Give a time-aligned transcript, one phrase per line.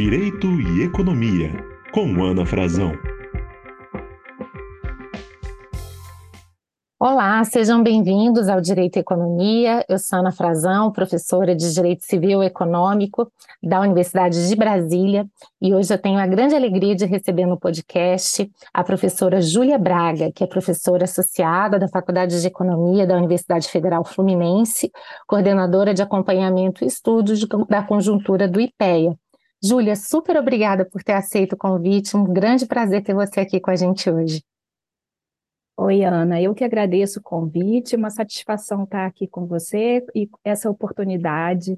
[0.00, 1.50] Direito e Economia,
[1.92, 2.92] com Ana Frazão.
[7.00, 9.84] Olá, sejam bem-vindos ao Direito e Economia.
[9.88, 13.28] Eu sou Ana Frazão, professora de Direito Civil e Econômico
[13.60, 15.26] da Universidade de Brasília,
[15.60, 20.30] e hoje eu tenho a grande alegria de receber no podcast a professora Júlia Braga,
[20.32, 24.92] que é professora associada da Faculdade de Economia da Universidade Federal Fluminense,
[25.26, 29.18] coordenadora de acompanhamento e estudos da conjuntura do IPEA.
[29.62, 33.70] Júlia, super obrigada por ter aceito o convite, um grande prazer ter você aqui com
[33.70, 34.40] a gente hoje.
[35.76, 40.70] Oi, Ana, eu que agradeço o convite, uma satisfação estar aqui com você e essa
[40.70, 41.76] oportunidade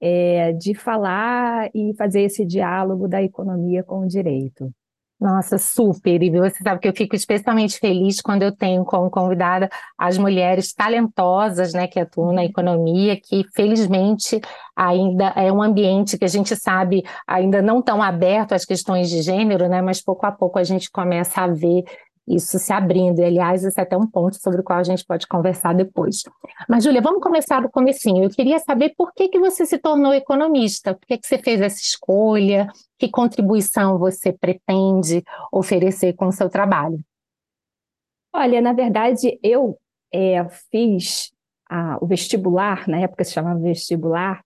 [0.00, 4.72] é, de falar e fazer esse diálogo da economia com o direito.
[5.20, 6.22] Nossa, super!
[6.22, 10.72] E você sabe que eu fico especialmente feliz quando eu tenho como convidada as mulheres
[10.72, 14.40] talentosas, né, que atuam na economia, que felizmente
[14.74, 19.20] ainda é um ambiente que a gente sabe ainda não tão aberto às questões de
[19.20, 21.84] gênero, né, mas pouco a pouco a gente começa a ver
[22.26, 23.20] isso se abrindo.
[23.20, 26.22] E, aliás, esse é até um ponto sobre o qual a gente pode conversar depois.
[26.68, 28.24] Mas, Júlia, vamos começar do comecinho.
[28.24, 31.60] Eu queria saber por que, que você se tornou economista, por que, que você fez
[31.60, 32.68] essa escolha,
[32.98, 36.98] que contribuição você pretende oferecer com o seu trabalho?
[38.32, 39.76] Olha, na verdade, eu
[40.12, 41.32] é, fiz
[41.68, 44.44] a, o vestibular, na época se chamava vestibular,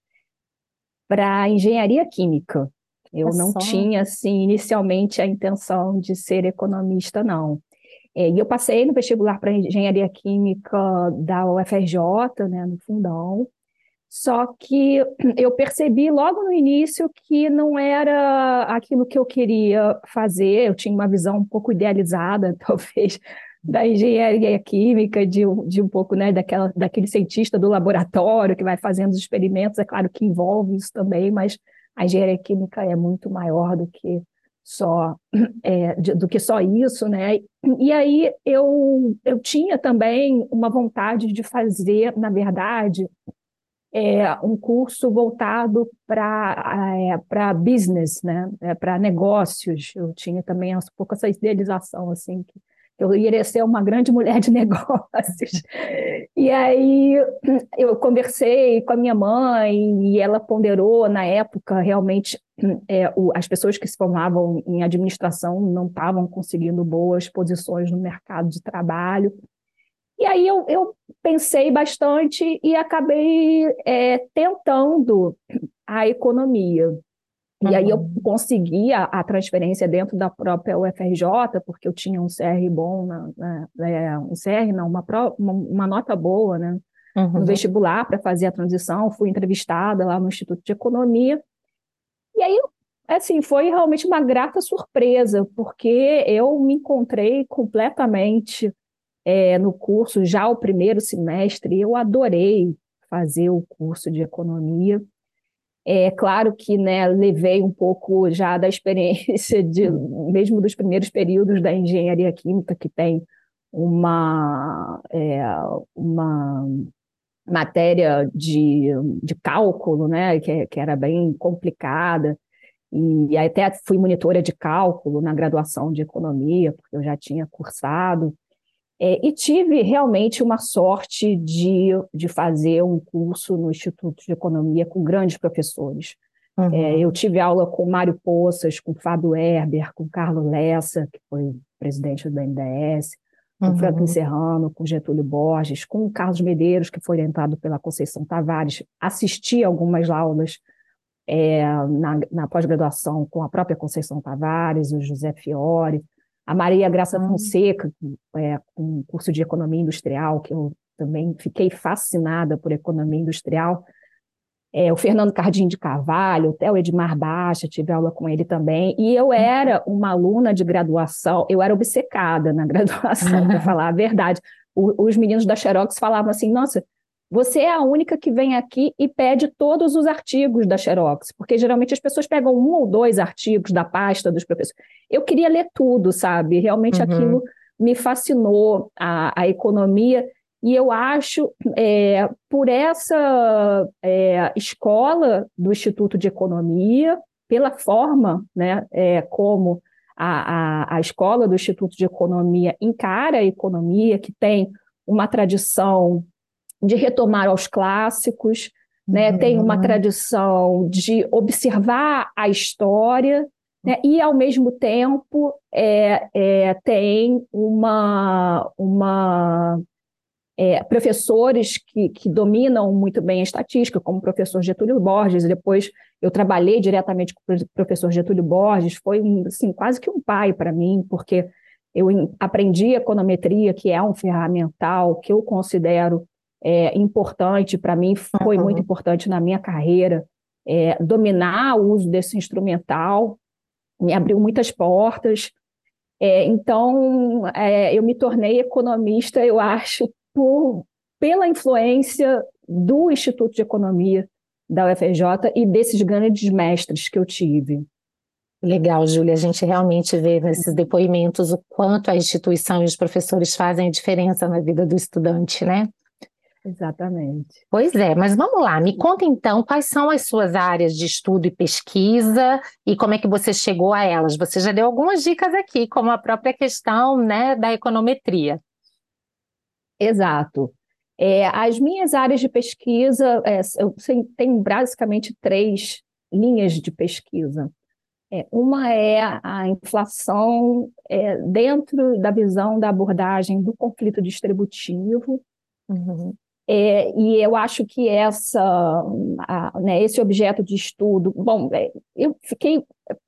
[1.06, 2.70] para engenharia química.
[3.14, 3.58] Eu é não só.
[3.60, 7.60] tinha, assim, inicialmente a intenção de ser economista, não.
[8.16, 10.78] É, e eu passei no vestibular para engenharia química
[11.18, 13.48] da UFRJ, né, no fundão.
[14.08, 15.02] Só que
[15.36, 20.68] eu percebi logo no início que não era aquilo que eu queria fazer.
[20.68, 23.18] Eu tinha uma visão um pouco idealizada, talvez,
[23.62, 28.76] da engenharia química, de, de um pouco né, daquela, daquele cientista do laboratório que vai
[28.76, 29.80] fazendo os experimentos.
[29.80, 31.58] É claro que envolve isso também, mas
[31.96, 34.22] a engenharia química é muito maior do que
[34.62, 35.14] só
[35.62, 37.40] é, do que só isso, né?
[37.78, 43.08] E aí eu, eu tinha também uma vontade de fazer, na verdade,
[43.92, 48.50] é, um curso voltado para é, para business, né?
[48.60, 49.92] É, para negócios.
[49.94, 52.60] Eu tinha também um pouco essa idealização assim que
[53.12, 55.62] eu iria ser uma grande mulher de negócios.
[56.36, 57.14] E aí
[57.76, 62.40] eu conversei com a minha mãe e ela ponderou na época realmente
[62.88, 67.98] é, o, as pessoas que se formavam em administração não estavam conseguindo boas posições no
[67.98, 69.32] mercado de trabalho.
[70.18, 75.36] E aí eu, eu pensei bastante e acabei é, tentando
[75.86, 76.96] a economia.
[77.64, 77.76] E uhum.
[77.76, 78.20] aí eu uhum.
[78.22, 83.88] consegui a, transferência dentro da própria UFRJ, porque eu tinha um CR bom, na, na,
[83.88, 85.04] é, um CR não, uma,
[85.38, 86.78] uma, uma nota boa né,
[87.16, 87.40] uhum.
[87.40, 91.42] no vestibular para fazer a transição, fui entrevistada lá no Instituto de Economia,
[92.36, 92.60] e aí
[93.06, 98.74] assim, foi realmente uma grata surpresa, porque eu me encontrei completamente
[99.24, 102.74] é, no curso já o primeiro semestre, eu adorei
[103.08, 105.02] fazer o curso de economia,
[105.84, 111.62] é claro que né, levei um pouco já da experiência, de, mesmo dos primeiros períodos
[111.62, 113.22] da engenharia química, que tem
[113.70, 115.44] uma, é,
[115.94, 116.66] uma
[117.46, 118.90] matéria de,
[119.22, 122.38] de cálculo, né, que, que era bem complicada,
[122.96, 128.32] e até fui monitora de cálculo na graduação de economia, porque eu já tinha cursado.
[129.06, 134.86] É, e tive realmente uma sorte de, de fazer um curso no Instituto de Economia
[134.86, 136.16] com grandes professores.
[136.56, 136.72] Uhum.
[136.72, 141.54] É, eu tive aula com Mário Poças, com Fábio Herber, com Carlos Lessa, que foi
[141.78, 143.10] presidente do BNDES,
[143.60, 143.76] com uhum.
[143.76, 148.82] Franklin Serrano, com Getúlio Borges, com Carlos Medeiros, que foi orientado pela Conceição Tavares.
[148.98, 150.60] Assisti algumas aulas
[151.26, 156.02] é, na, na pós-graduação com a própria Conceição Tavares, o José Fiore,
[156.46, 157.28] a Maria Graça hum.
[157.28, 157.90] Fonseca,
[158.36, 163.84] é, com um curso de economia industrial, que eu também fiquei fascinada por economia industrial.
[164.72, 168.94] É, o Fernando Cardim de Carvalho, até o Edmar Baixa, tive aula com ele também.
[168.98, 173.92] E eu era uma aluna de graduação, eu era obcecada na graduação, para falar a
[173.92, 174.40] verdade.
[174.74, 176.84] O, os meninos da Xerox falavam assim: nossa,
[177.30, 181.58] você é a única que vem aqui e pede todos os artigos da Xerox, porque
[181.58, 184.80] geralmente as pessoas pegam um ou dois artigos da pasta dos professores.
[185.10, 186.60] Eu queria ler tudo, sabe?
[186.60, 187.04] Realmente uhum.
[187.04, 187.42] aquilo
[187.78, 190.24] me fascinou, a, a economia,
[190.62, 198.86] e eu acho, é, por essa é, escola do Instituto de Economia, pela forma né,
[198.90, 199.82] é, como
[200.16, 204.70] a, a, a escola do Instituto de Economia encara a economia, que tem
[205.06, 206.24] uma tradição
[206.86, 208.70] de retomar aos clássicos,
[209.06, 209.30] né?
[209.30, 209.38] Uhum.
[209.38, 213.46] Tem uma tradição de observar a história,
[213.84, 213.98] né?
[214.02, 219.78] E ao mesmo tempo é, é, tem uma, uma
[220.56, 225.90] é, professores que, que, dominam muito bem a estatística, como o professor Getúlio Borges, depois
[226.22, 230.72] eu trabalhei diretamente com o professor Getúlio Borges, foi assim, quase que um pai para
[230.72, 231.46] mim, porque
[231.94, 232.08] eu
[232.40, 236.26] aprendi econometria, que é um ferramental que eu considero
[236.64, 238.64] é, importante para mim, foi uhum.
[238.64, 240.24] muito importante na minha carreira,
[240.66, 243.38] é, dominar o uso desse instrumental,
[244.00, 245.52] me abriu muitas portas,
[246.20, 250.84] é, então, é, eu me tornei economista, eu acho, por,
[251.20, 254.28] pela influência do Instituto de Economia
[254.68, 257.84] da UFRJ e desses grandes mestres que eu tive.
[258.62, 259.34] Legal, Júlia.
[259.34, 263.90] A gente realmente vê nesses depoimentos o quanto a instituição e os professores fazem a
[263.90, 265.88] diferença na vida do estudante, né?
[266.64, 267.66] Exatamente.
[267.70, 271.46] Pois é, mas vamos lá, me conta então quais são as suas áreas de estudo
[271.46, 274.36] e pesquisa e como é que você chegou a elas.
[274.36, 278.58] Você já deu algumas dicas aqui, como a própria questão né, da econometria.
[280.00, 280.72] Exato.
[281.18, 283.94] É, as minhas áreas de pesquisa, é, eu
[284.36, 286.02] tenho basicamente três
[286.32, 287.70] linhas de pesquisa.
[288.32, 295.42] É, uma é a inflação é, dentro da visão da abordagem do conflito distributivo.
[295.88, 296.34] Uhum.
[296.66, 298.62] É, e eu acho que essa,
[299.46, 302.82] a, né, esse objeto de estudo, bom, é, eu fiquei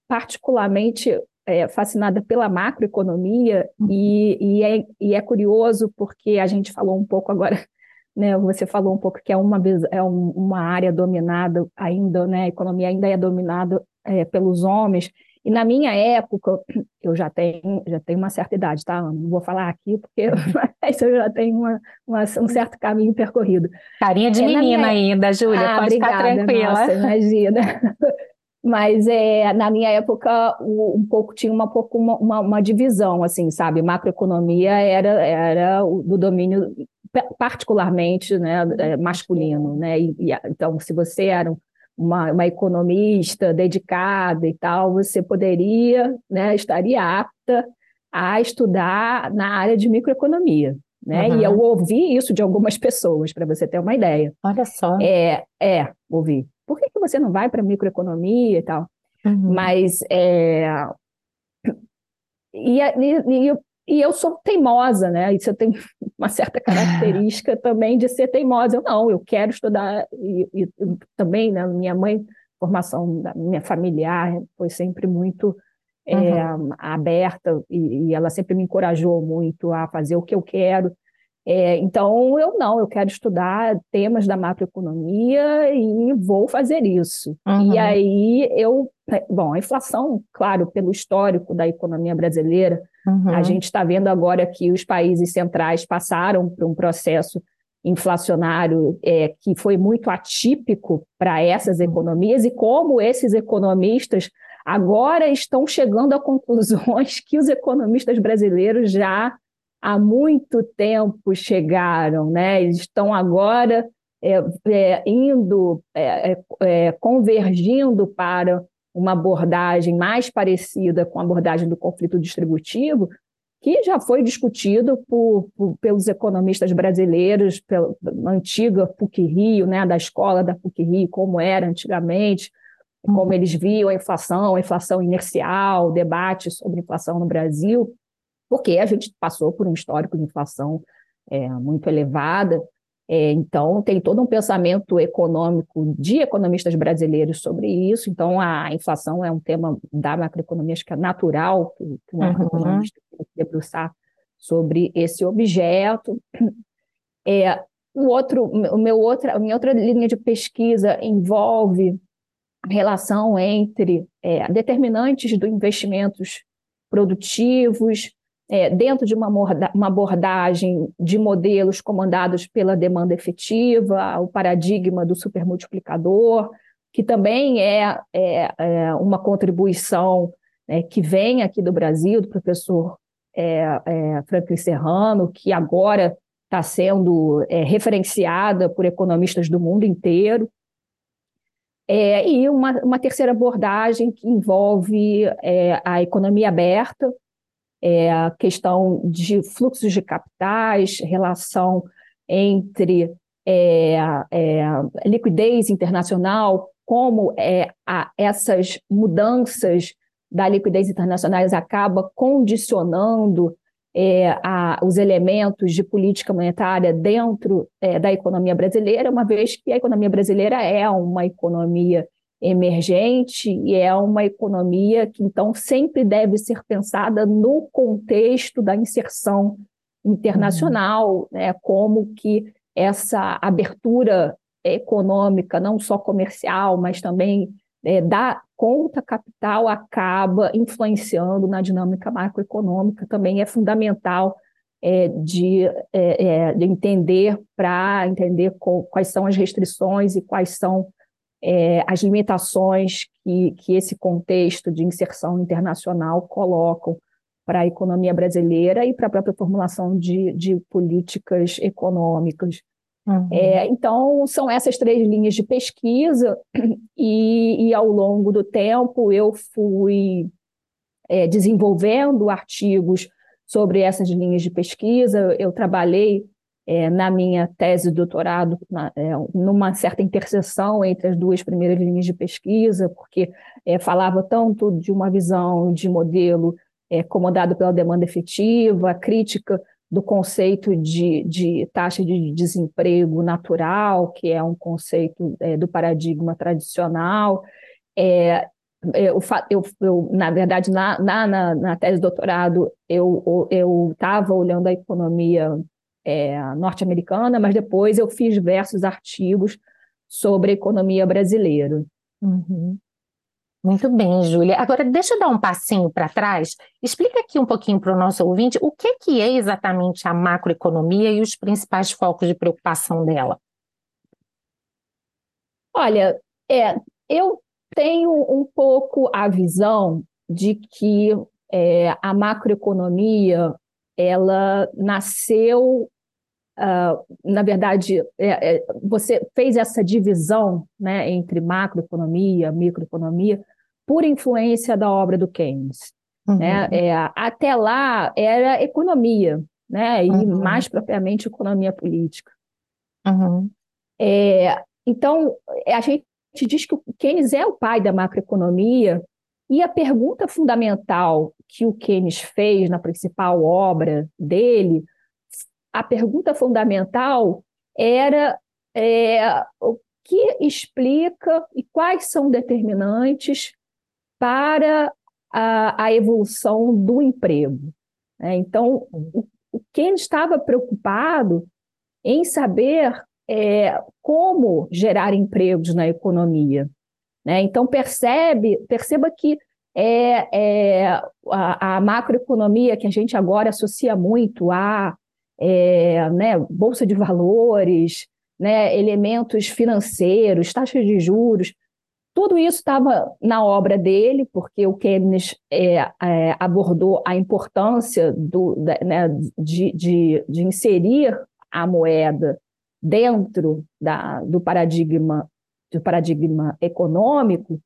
[0.08, 3.88] particularmente é, fascinada pela macroeconomia uhum.
[3.90, 7.56] e, e, é, e é curioso porque a gente falou um pouco agora,
[8.16, 12.48] né, você falou um pouco que é uma, é uma área dominada ainda, né, a
[12.48, 15.10] economia ainda é dominada é, pelos homens,
[15.46, 16.58] e na minha época,
[17.00, 19.00] eu já tenho, já tenho uma certa idade, tá?
[19.00, 20.26] Não vou falar aqui, porque
[20.82, 23.70] mas eu já tenho uma, uma, um certo caminho percorrido.
[24.00, 24.88] Carinha de é, menina minha...
[24.88, 26.70] ainda, Júlia, ah, pode obrigada, ficar tranquila.
[26.70, 27.60] Nossa, imagina.
[28.64, 33.48] Mas é, na minha época, um pouco tinha uma, pouco uma, uma, uma divisão, assim,
[33.48, 33.80] sabe?
[33.80, 36.74] Macroeconomia era, era do domínio
[37.38, 40.00] particularmente né, é, masculino, né?
[40.00, 41.56] E, e, então, se você era
[41.96, 47.66] uma, uma economista dedicada e tal, você poderia, né, estaria apta
[48.12, 50.76] a estudar na área de microeconomia.
[51.04, 51.28] Né?
[51.28, 51.40] Uhum.
[51.40, 54.32] E eu ouvi isso de algumas pessoas, para você ter uma ideia.
[54.42, 54.98] Olha só.
[55.00, 58.90] É, é ouvi por que, que você não vai para microeconomia e tal?
[59.24, 59.54] Uhum.
[59.54, 60.68] Mas é,
[62.52, 65.32] e, e, e, eu sou teimosa, né?
[65.34, 65.72] Isso eu tenho
[66.18, 68.76] uma certa característica também de ser teimosa.
[68.76, 70.68] Eu não, eu quero estudar e, e
[71.16, 71.66] também, né?
[71.66, 72.24] Minha mãe,
[72.58, 75.56] formação da minha familiar foi sempre muito
[76.06, 76.70] é, uhum.
[76.78, 80.92] aberta e, e ela sempre me encorajou muito a fazer o que eu quero.
[81.48, 87.36] É, então, eu não, eu quero estudar temas da macroeconomia e vou fazer isso.
[87.46, 87.72] Uhum.
[87.72, 93.34] E aí eu, é, bom, a inflação, claro, pelo histórico da economia brasileira, uhum.
[93.34, 97.42] a gente está vendo agora que os países centrais passaram por um processo
[97.84, 101.84] inflacionário é, que foi muito atípico para essas uhum.
[101.84, 104.28] economias e como esses economistas
[104.64, 109.32] agora estão chegando a conclusões que os economistas brasileiros já
[109.80, 112.62] há muito tempo chegaram, né?
[112.62, 113.88] Eles estão agora
[114.20, 118.64] é, é, indo, é, é, é, convergindo para
[118.98, 123.08] uma abordagem mais parecida com a abordagem do conflito distributivo,
[123.60, 127.94] que já foi discutido por, por, pelos economistas brasileiros, pela
[128.26, 132.50] antiga PUC-Rio, né, da escola da PUC-Rio, como era antigamente,
[133.02, 137.94] como eles viam a inflação, a inflação inercial, debate sobre inflação no Brasil
[138.48, 140.82] porque a gente passou por um histórico de inflação
[141.30, 142.62] é, muito elevada,
[143.08, 149.24] é, então tem todo um pensamento econômico de economistas brasileiros sobre isso, então a inflação
[149.24, 152.42] é um tema da macroeconomia, acho que é natural que, que um uhum.
[152.42, 153.94] economista se debruçar
[154.36, 156.20] sobre esse objeto.
[157.28, 157.60] É,
[157.94, 161.98] o outro, o meu outra, a minha outra linha de pesquisa envolve
[162.62, 166.44] a relação entre é, determinantes do investimentos
[166.90, 168.15] produtivos
[168.48, 175.16] é, dentro de uma, uma abordagem de modelos comandados pela demanda efetiva, o paradigma do
[175.16, 176.50] supermultiplicador,
[176.92, 180.32] que também é, é, é uma contribuição
[180.66, 182.96] né, que vem aqui do Brasil, do professor
[183.36, 190.48] é, é, Franklin Serrano, que agora está sendo é, referenciada por economistas do mundo inteiro.
[191.88, 195.24] É, e uma, uma, terceira abordagem que envolve
[195.84, 197.12] a economia aberta,
[197.82, 201.84] é, a questão de fluxos de capitais, relação
[202.28, 203.12] entre
[203.46, 203.96] é,
[204.30, 204.64] é,
[205.04, 209.94] liquidez internacional, como é, a, essas mudanças
[210.30, 213.56] da liquidez internacionais acaba condicionando
[213.94, 219.72] é, a, os elementos de política monetária dentro é, da economia brasileira, uma vez que
[219.72, 222.06] a economia brasileira é uma economia
[222.48, 229.56] emergente e é uma economia que, então, sempre deve ser pensada no contexto da inserção
[230.04, 231.26] internacional, uhum.
[231.32, 237.48] né, como que essa abertura econômica, não só comercial, mas também
[237.84, 244.36] é, da conta capital acaba influenciando na dinâmica macroeconômica, também é fundamental
[244.82, 248.54] é, de, é, é de, entender para entender
[248.90, 250.88] quais são as restrições e quais são
[251.42, 256.96] é, as limitações que, que esse contexto de inserção internacional colocam
[257.44, 262.60] para a economia brasileira e para a própria formulação de, de políticas econômicas.
[263.06, 263.28] Uhum.
[263.30, 266.36] É, então, são essas três linhas de pesquisa,
[266.98, 270.28] e, e ao longo do tempo eu fui
[271.08, 273.08] é, desenvolvendo artigos
[273.46, 275.36] sobre essas linhas de pesquisa.
[275.38, 276.24] Eu trabalhei
[276.66, 281.78] é, na minha tese de doutorado na, é, numa certa interseção entre as duas primeiras
[281.78, 283.30] linhas de pesquisa, porque
[283.64, 286.56] é, falava tanto de uma visão de modelo
[286.90, 287.04] é,
[287.56, 294.54] pela demanda efetiva, crítica do conceito de, de, taxa de desemprego natural, que é um
[294.54, 297.44] conceito é, do paradigma tradicional.
[297.96, 298.48] É,
[298.92, 299.20] é eu,
[299.50, 305.56] eu, eu, na verdade, na, na, na tese de doutorado, eu estava olhando a economia
[306.06, 309.58] é, norte-americana, mas depois eu fiz diversos artigos
[310.08, 311.84] sobre a economia brasileira.
[312.22, 312.78] Uhum.
[313.64, 314.56] Muito bem, Júlia.
[314.56, 316.54] Agora, deixa eu dar um passinho para trás.
[316.80, 321.10] Explica aqui um pouquinho para o nosso ouvinte o que, que é exatamente a macroeconomia
[321.10, 323.40] e os principais focos de preocupação dela.
[325.74, 326.16] Olha,
[326.48, 326.76] é,
[327.08, 327.42] eu
[327.74, 331.10] tenho um pouco a visão de que
[331.52, 333.52] é, a macroeconomia
[333.96, 335.90] ela nasceu,
[336.58, 343.44] uh, na verdade, é, é, você fez essa divisão né, entre macroeconomia, microeconomia,
[343.86, 345.92] por influência da obra do Keynes.
[346.28, 346.38] Uhum.
[346.38, 346.68] Né?
[346.72, 350.04] É, até lá era economia, né?
[350.04, 350.40] e uhum.
[350.40, 352.32] mais propriamente economia política.
[353.06, 353.48] Uhum.
[354.00, 355.34] É, então,
[355.66, 356.04] a gente
[356.42, 359.02] diz que o Keynes é o pai da macroeconomia,
[359.48, 364.84] e a pergunta fundamental que o Keynes fez na principal obra dele,
[365.78, 367.44] a pergunta fundamental
[367.76, 368.38] era
[368.74, 373.52] é, o que explica e quais são determinantes
[374.18, 374.92] para
[375.30, 377.72] a, a evolução do emprego.
[378.18, 378.36] Né?
[378.36, 379.26] Então, o,
[379.72, 381.46] Keynes estava preocupado
[382.04, 386.70] em saber é, como gerar empregos na economia.
[387.24, 387.42] Né?
[387.42, 389.36] Então, percebe, perceba que
[389.74, 390.86] é, é
[391.30, 394.96] a, a, macroeconomia que a gente agora associa muito a
[395.38, 398.06] é, né, bolsa de valores,
[398.38, 401.52] né, elementos financeiros, taxas de juros,
[402.16, 408.56] tudo isso estava na obra dele, porque o Keynes é, é, abordou a importância do,
[408.82, 411.14] né, de, de, de, inserir
[411.50, 412.40] a moeda
[412.82, 415.28] dentro da, do paradigma
[415.70, 417.60] do paradigma econômico,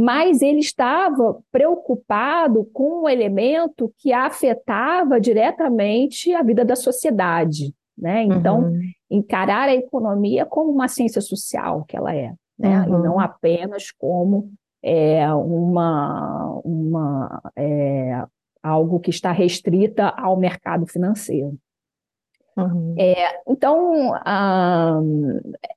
[0.00, 7.74] mas ele estava preocupado com um elemento que afetava diretamente a vida da sociedade.
[7.98, 8.22] Né?
[8.22, 8.80] Então, uhum.
[9.10, 12.82] encarar a economia como uma ciência social que ela é né?
[12.82, 12.98] Uhum.
[12.98, 14.52] e não apenas como
[14.82, 18.22] é, uma, uma é,
[18.62, 21.56] algo que está restrita ao mercado financeiro.
[22.56, 22.94] Uhum.
[22.98, 24.12] É, então,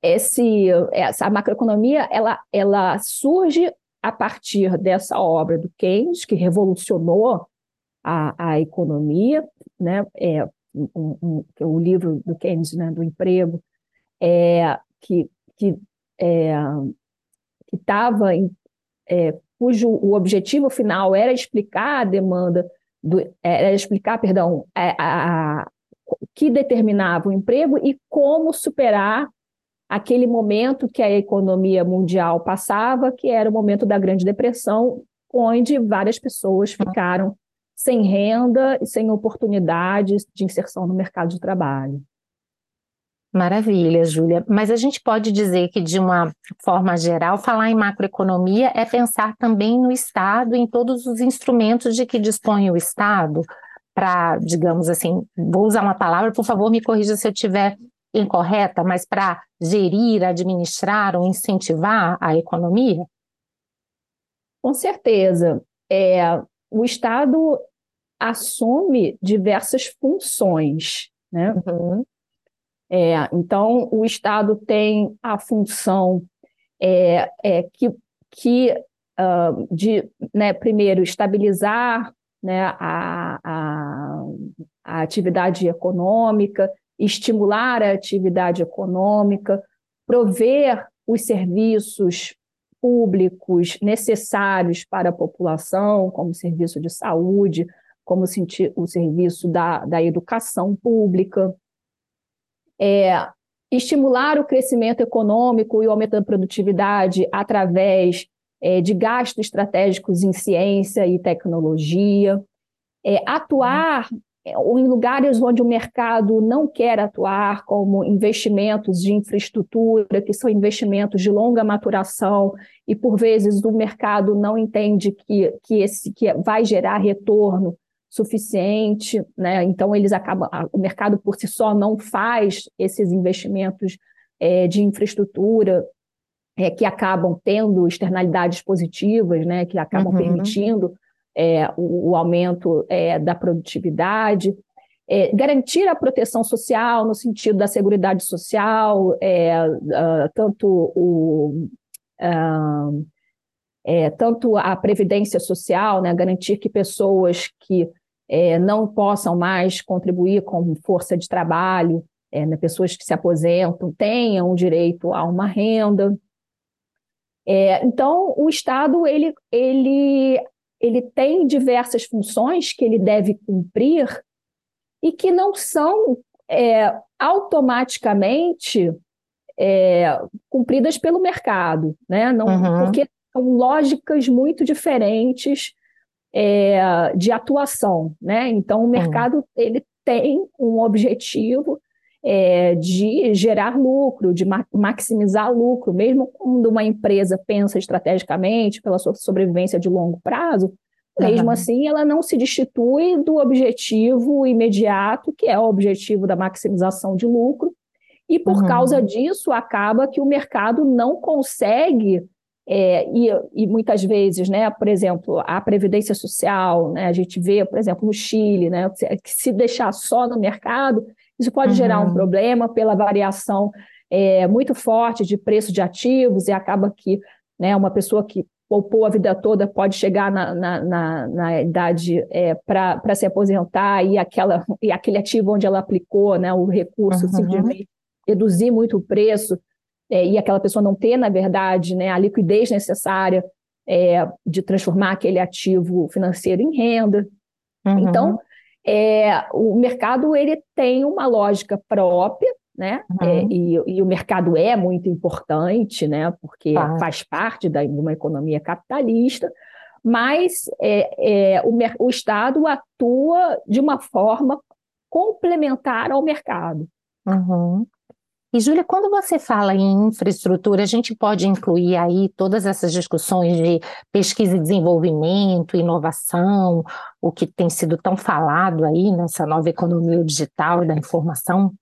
[0.02, 3.74] esse, essa macroeconomia ela, ela surge
[4.04, 7.48] a partir dessa obra do Keynes, que revolucionou
[8.04, 9.48] a, a economia,
[9.80, 10.06] né?
[10.18, 10.46] é,
[10.76, 13.64] um, um, o livro do Keynes, né, do emprego,
[14.22, 15.76] é, que, que
[16.20, 16.54] é,
[17.68, 18.32] que estava
[19.10, 22.70] é, cujo o objetivo final era explicar a demanda
[23.02, 25.72] do, era explicar, perdão, a, a, a,
[26.36, 29.30] que determinava o emprego e como superar
[29.94, 35.78] aquele momento que a economia mundial passava, que era o momento da Grande Depressão, onde
[35.78, 37.36] várias pessoas ficaram
[37.76, 42.02] sem renda e sem oportunidades de inserção no mercado de trabalho.
[43.32, 44.44] Maravilha, Júlia.
[44.48, 46.32] Mas a gente pode dizer que, de uma
[46.64, 52.04] forma geral, falar em macroeconomia é pensar também no Estado, em todos os instrumentos de
[52.08, 53.42] que dispõe o Estado,
[53.94, 57.78] para, digamos assim, vou usar uma palavra, por favor, me corrija se eu estiver
[58.14, 63.06] incorreta, mas para gerir, administrar ou incentivar a economia?
[64.62, 65.62] Com certeza.
[65.90, 67.60] É, o Estado
[68.20, 71.54] assume diversas funções, né?
[71.68, 72.06] Uhum.
[72.90, 76.24] É, então, o Estado tem a função
[76.80, 77.90] é, é que,
[78.30, 78.72] que
[79.20, 84.24] uh, de, né, primeiro, estabilizar né, a, a,
[84.84, 89.62] a atividade econômica, estimular a atividade econômica,
[90.06, 92.36] prover os serviços
[92.82, 97.66] públicos necessários para a população, como serviço de saúde,
[98.04, 98.26] como
[98.76, 101.56] o serviço da, da educação pública,
[102.80, 103.30] é,
[103.72, 108.28] estimular o crescimento econômico e o aumento da produtividade através
[108.62, 112.44] é, de gastos estratégicos em ciência e tecnologia,
[113.06, 114.10] é, atuar
[114.46, 120.50] é, em lugares onde o mercado não quer atuar, como investimentos de infraestrutura, que são
[120.50, 122.54] investimentos de longa maturação,
[122.88, 127.78] e por vezes o mercado não entende que, que, esse, que vai gerar retorno
[128.10, 129.64] suficiente, né?
[129.64, 133.98] então eles acabam, o mercado por si só não faz esses investimentos
[134.40, 135.84] é, de infraestrutura
[136.58, 140.18] é, que acabam tendo externalidades positivas, né, que acabam uhum.
[140.18, 140.94] permitindo
[141.36, 144.56] é, o, o, aumento é, da produtividade,
[145.08, 151.68] é, garantir a proteção social no sentido da segurança social, uh, tanto o
[152.22, 153.06] uh,
[154.18, 157.90] tanto a previdência social, né, garantir que pessoas que
[158.62, 165.14] não possam mais contribuir com força de trabalho, né, pessoas que se aposentam tenham direito
[165.14, 166.18] a uma renda,
[167.46, 170.40] é, então, o Estado ele, ele,
[170.84, 174.22] ele tem diversas funções que ele deve cumprir
[175.02, 176.18] e que não são
[176.50, 178.94] é, automaticamente
[179.58, 182.34] é, cumpridas pelo mercado, né?
[182.34, 182.84] Não, uhum.
[182.84, 185.74] Porque são lógicas muito diferentes
[186.34, 188.50] é, de atuação, né?
[188.50, 189.44] Então, o mercado uhum.
[189.56, 191.80] ele tem um objetivo
[192.24, 198.98] é, de gerar lucro, de ma maximizar lucro, mesmo quando uma empresa pensa estrategicamente pela
[198.98, 200.74] sua sobrevivência de longo prazo,
[201.20, 201.52] mesmo uhum.
[201.52, 207.26] assim ela não se destitui do objetivo imediato, que é o objetivo da maximização de
[207.26, 207.74] lucro,
[208.28, 208.66] e por uhum.
[208.66, 212.24] causa disso acaba que o mercado não consegue
[212.66, 217.66] é, e, e, muitas vezes, né, por exemplo, a previdência social, né, a gente vê,
[217.66, 218.90] por exemplo, no Chile, né,
[219.22, 221.06] que se deixar só no mercado,
[221.40, 221.76] isso pode uhum.
[221.76, 222.14] gerar um uhum.
[222.14, 223.72] problema pela variação
[224.10, 227.20] é, muito forte de preço de ativos e acaba que
[227.60, 232.26] né, uma pessoa que poupou a vida toda pode chegar na, na, na, na idade
[232.32, 237.26] é, para se aposentar e, aquela, e aquele ativo onde ela aplicou né, o recurso
[237.26, 237.34] uhum.
[237.34, 237.88] simplesmente
[238.28, 239.60] reduzir muito o preço
[240.10, 243.44] é, e aquela pessoa não ter, na verdade, né, a liquidez necessária
[243.88, 247.28] é, de transformar aquele ativo financeiro em renda.
[247.86, 248.00] Uhum.
[248.00, 248.40] Então,
[248.86, 253.04] é, o mercado ele tem uma lógica própria, né?
[253.10, 253.28] Uhum.
[253.28, 256.34] É, e, e, o mercado é muito importante, né?
[256.42, 256.98] Porque ah.
[257.00, 259.52] faz parte da, de uma economia capitalista,
[260.04, 264.60] mas é, é, o, o Estado atua de uma forma
[265.10, 266.88] complementar ao mercado.
[267.26, 267.86] Uhum.
[268.54, 273.58] E, Júlia, quando você fala em infraestrutura, a gente pode incluir aí todas essas discussões
[273.58, 273.80] de
[274.12, 276.84] pesquisa e desenvolvimento, inovação,
[277.20, 281.74] o que tem sido tão falado aí nessa nova economia digital e da informação?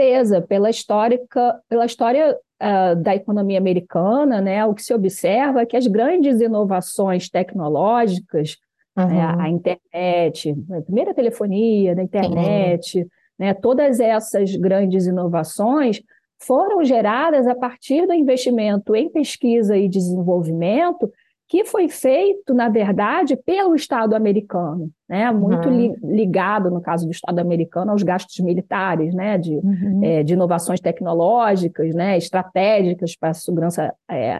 [0.00, 5.66] certeza, pela, histórica, pela história uh, da economia americana, né, o que se observa é
[5.66, 8.56] que as grandes inovações tecnológicas,
[8.96, 9.06] uhum.
[9.06, 13.06] né, a internet, a primeira telefonia, da internet,
[13.40, 13.54] né?
[13.54, 16.02] Todas essas grandes inovações
[16.38, 21.10] foram geradas a partir do investimento em pesquisa e desenvolvimento
[21.48, 25.32] que foi feito, na verdade, pelo Estado americano, né?
[25.32, 25.76] muito uhum.
[25.76, 29.36] li ligado, no caso do Estado americano, aos gastos militares, né?
[29.36, 30.00] de, uhum.
[30.04, 32.16] é, de inovações tecnológicas, né?
[32.16, 34.38] estratégicas para a segurança é,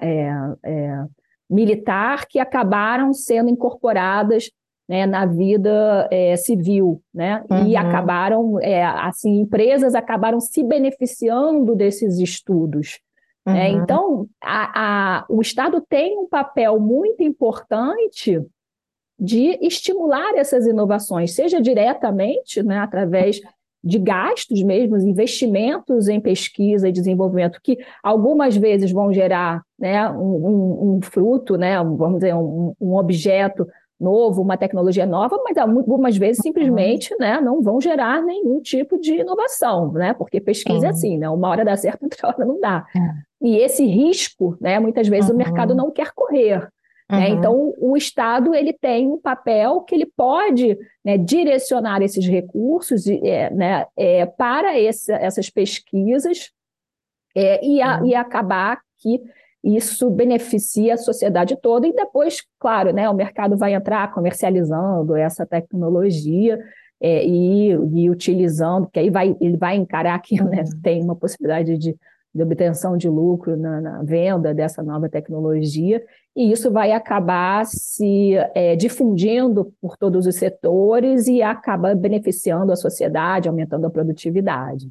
[0.62, 1.04] é
[1.50, 4.50] militar, que acabaram sendo incorporadas
[4.90, 7.44] né, na vida é, civil, né?
[7.48, 7.68] Uhum.
[7.68, 12.98] E acabaram, é, assim, empresas acabaram se beneficiando desses estudos.
[13.46, 13.52] Né?
[13.52, 13.58] Uhum.
[13.58, 13.68] Né?
[13.70, 18.44] Então, a, a, o Estado tem um papel muito importante
[19.16, 23.40] de estimular essas inovações, seja diretamente, né, através
[23.84, 30.16] de gastos mesmo, investimentos em pesquisa e desenvolvimento, que algumas vezes vão gerar né, um,
[30.16, 33.68] um, um fruto, né, vamos dizer, um, um objeto
[34.00, 36.44] novo, uma tecnologia nova, mas algumas vezes uhum.
[36.44, 40.14] simplesmente né, não vão gerar nenhum tipo de inovação, né?
[40.14, 41.28] Porque pesquisa é assim, né?
[41.28, 42.86] Uma hora dá certo, outra hora não dá.
[42.96, 43.46] É.
[43.46, 45.34] E esse risco, né, muitas vezes uhum.
[45.34, 46.68] o mercado não quer correr.
[47.10, 47.28] Né?
[47.28, 47.38] Uhum.
[47.38, 53.50] Então, o Estado ele tem um papel que ele pode né, direcionar esses recursos é,
[53.50, 56.50] né, é, para essas pesquisas
[57.34, 58.06] é, e, a, uhum.
[58.06, 59.20] e acabar que
[59.62, 65.44] isso beneficia a sociedade toda e depois, claro, né, o mercado vai entrar comercializando essa
[65.44, 66.58] tecnologia
[67.00, 71.76] é, e, e, utilizando, que aí vai, ele vai encarar que né, tem uma possibilidade
[71.78, 71.96] de,
[72.34, 76.02] de obtenção de lucro na, na, venda dessa nova tecnologia,
[76.36, 82.76] e isso vai acabar se é, difundindo por todos os setores e acaba beneficiando a
[82.76, 84.88] sociedade, aumentando a produtividade.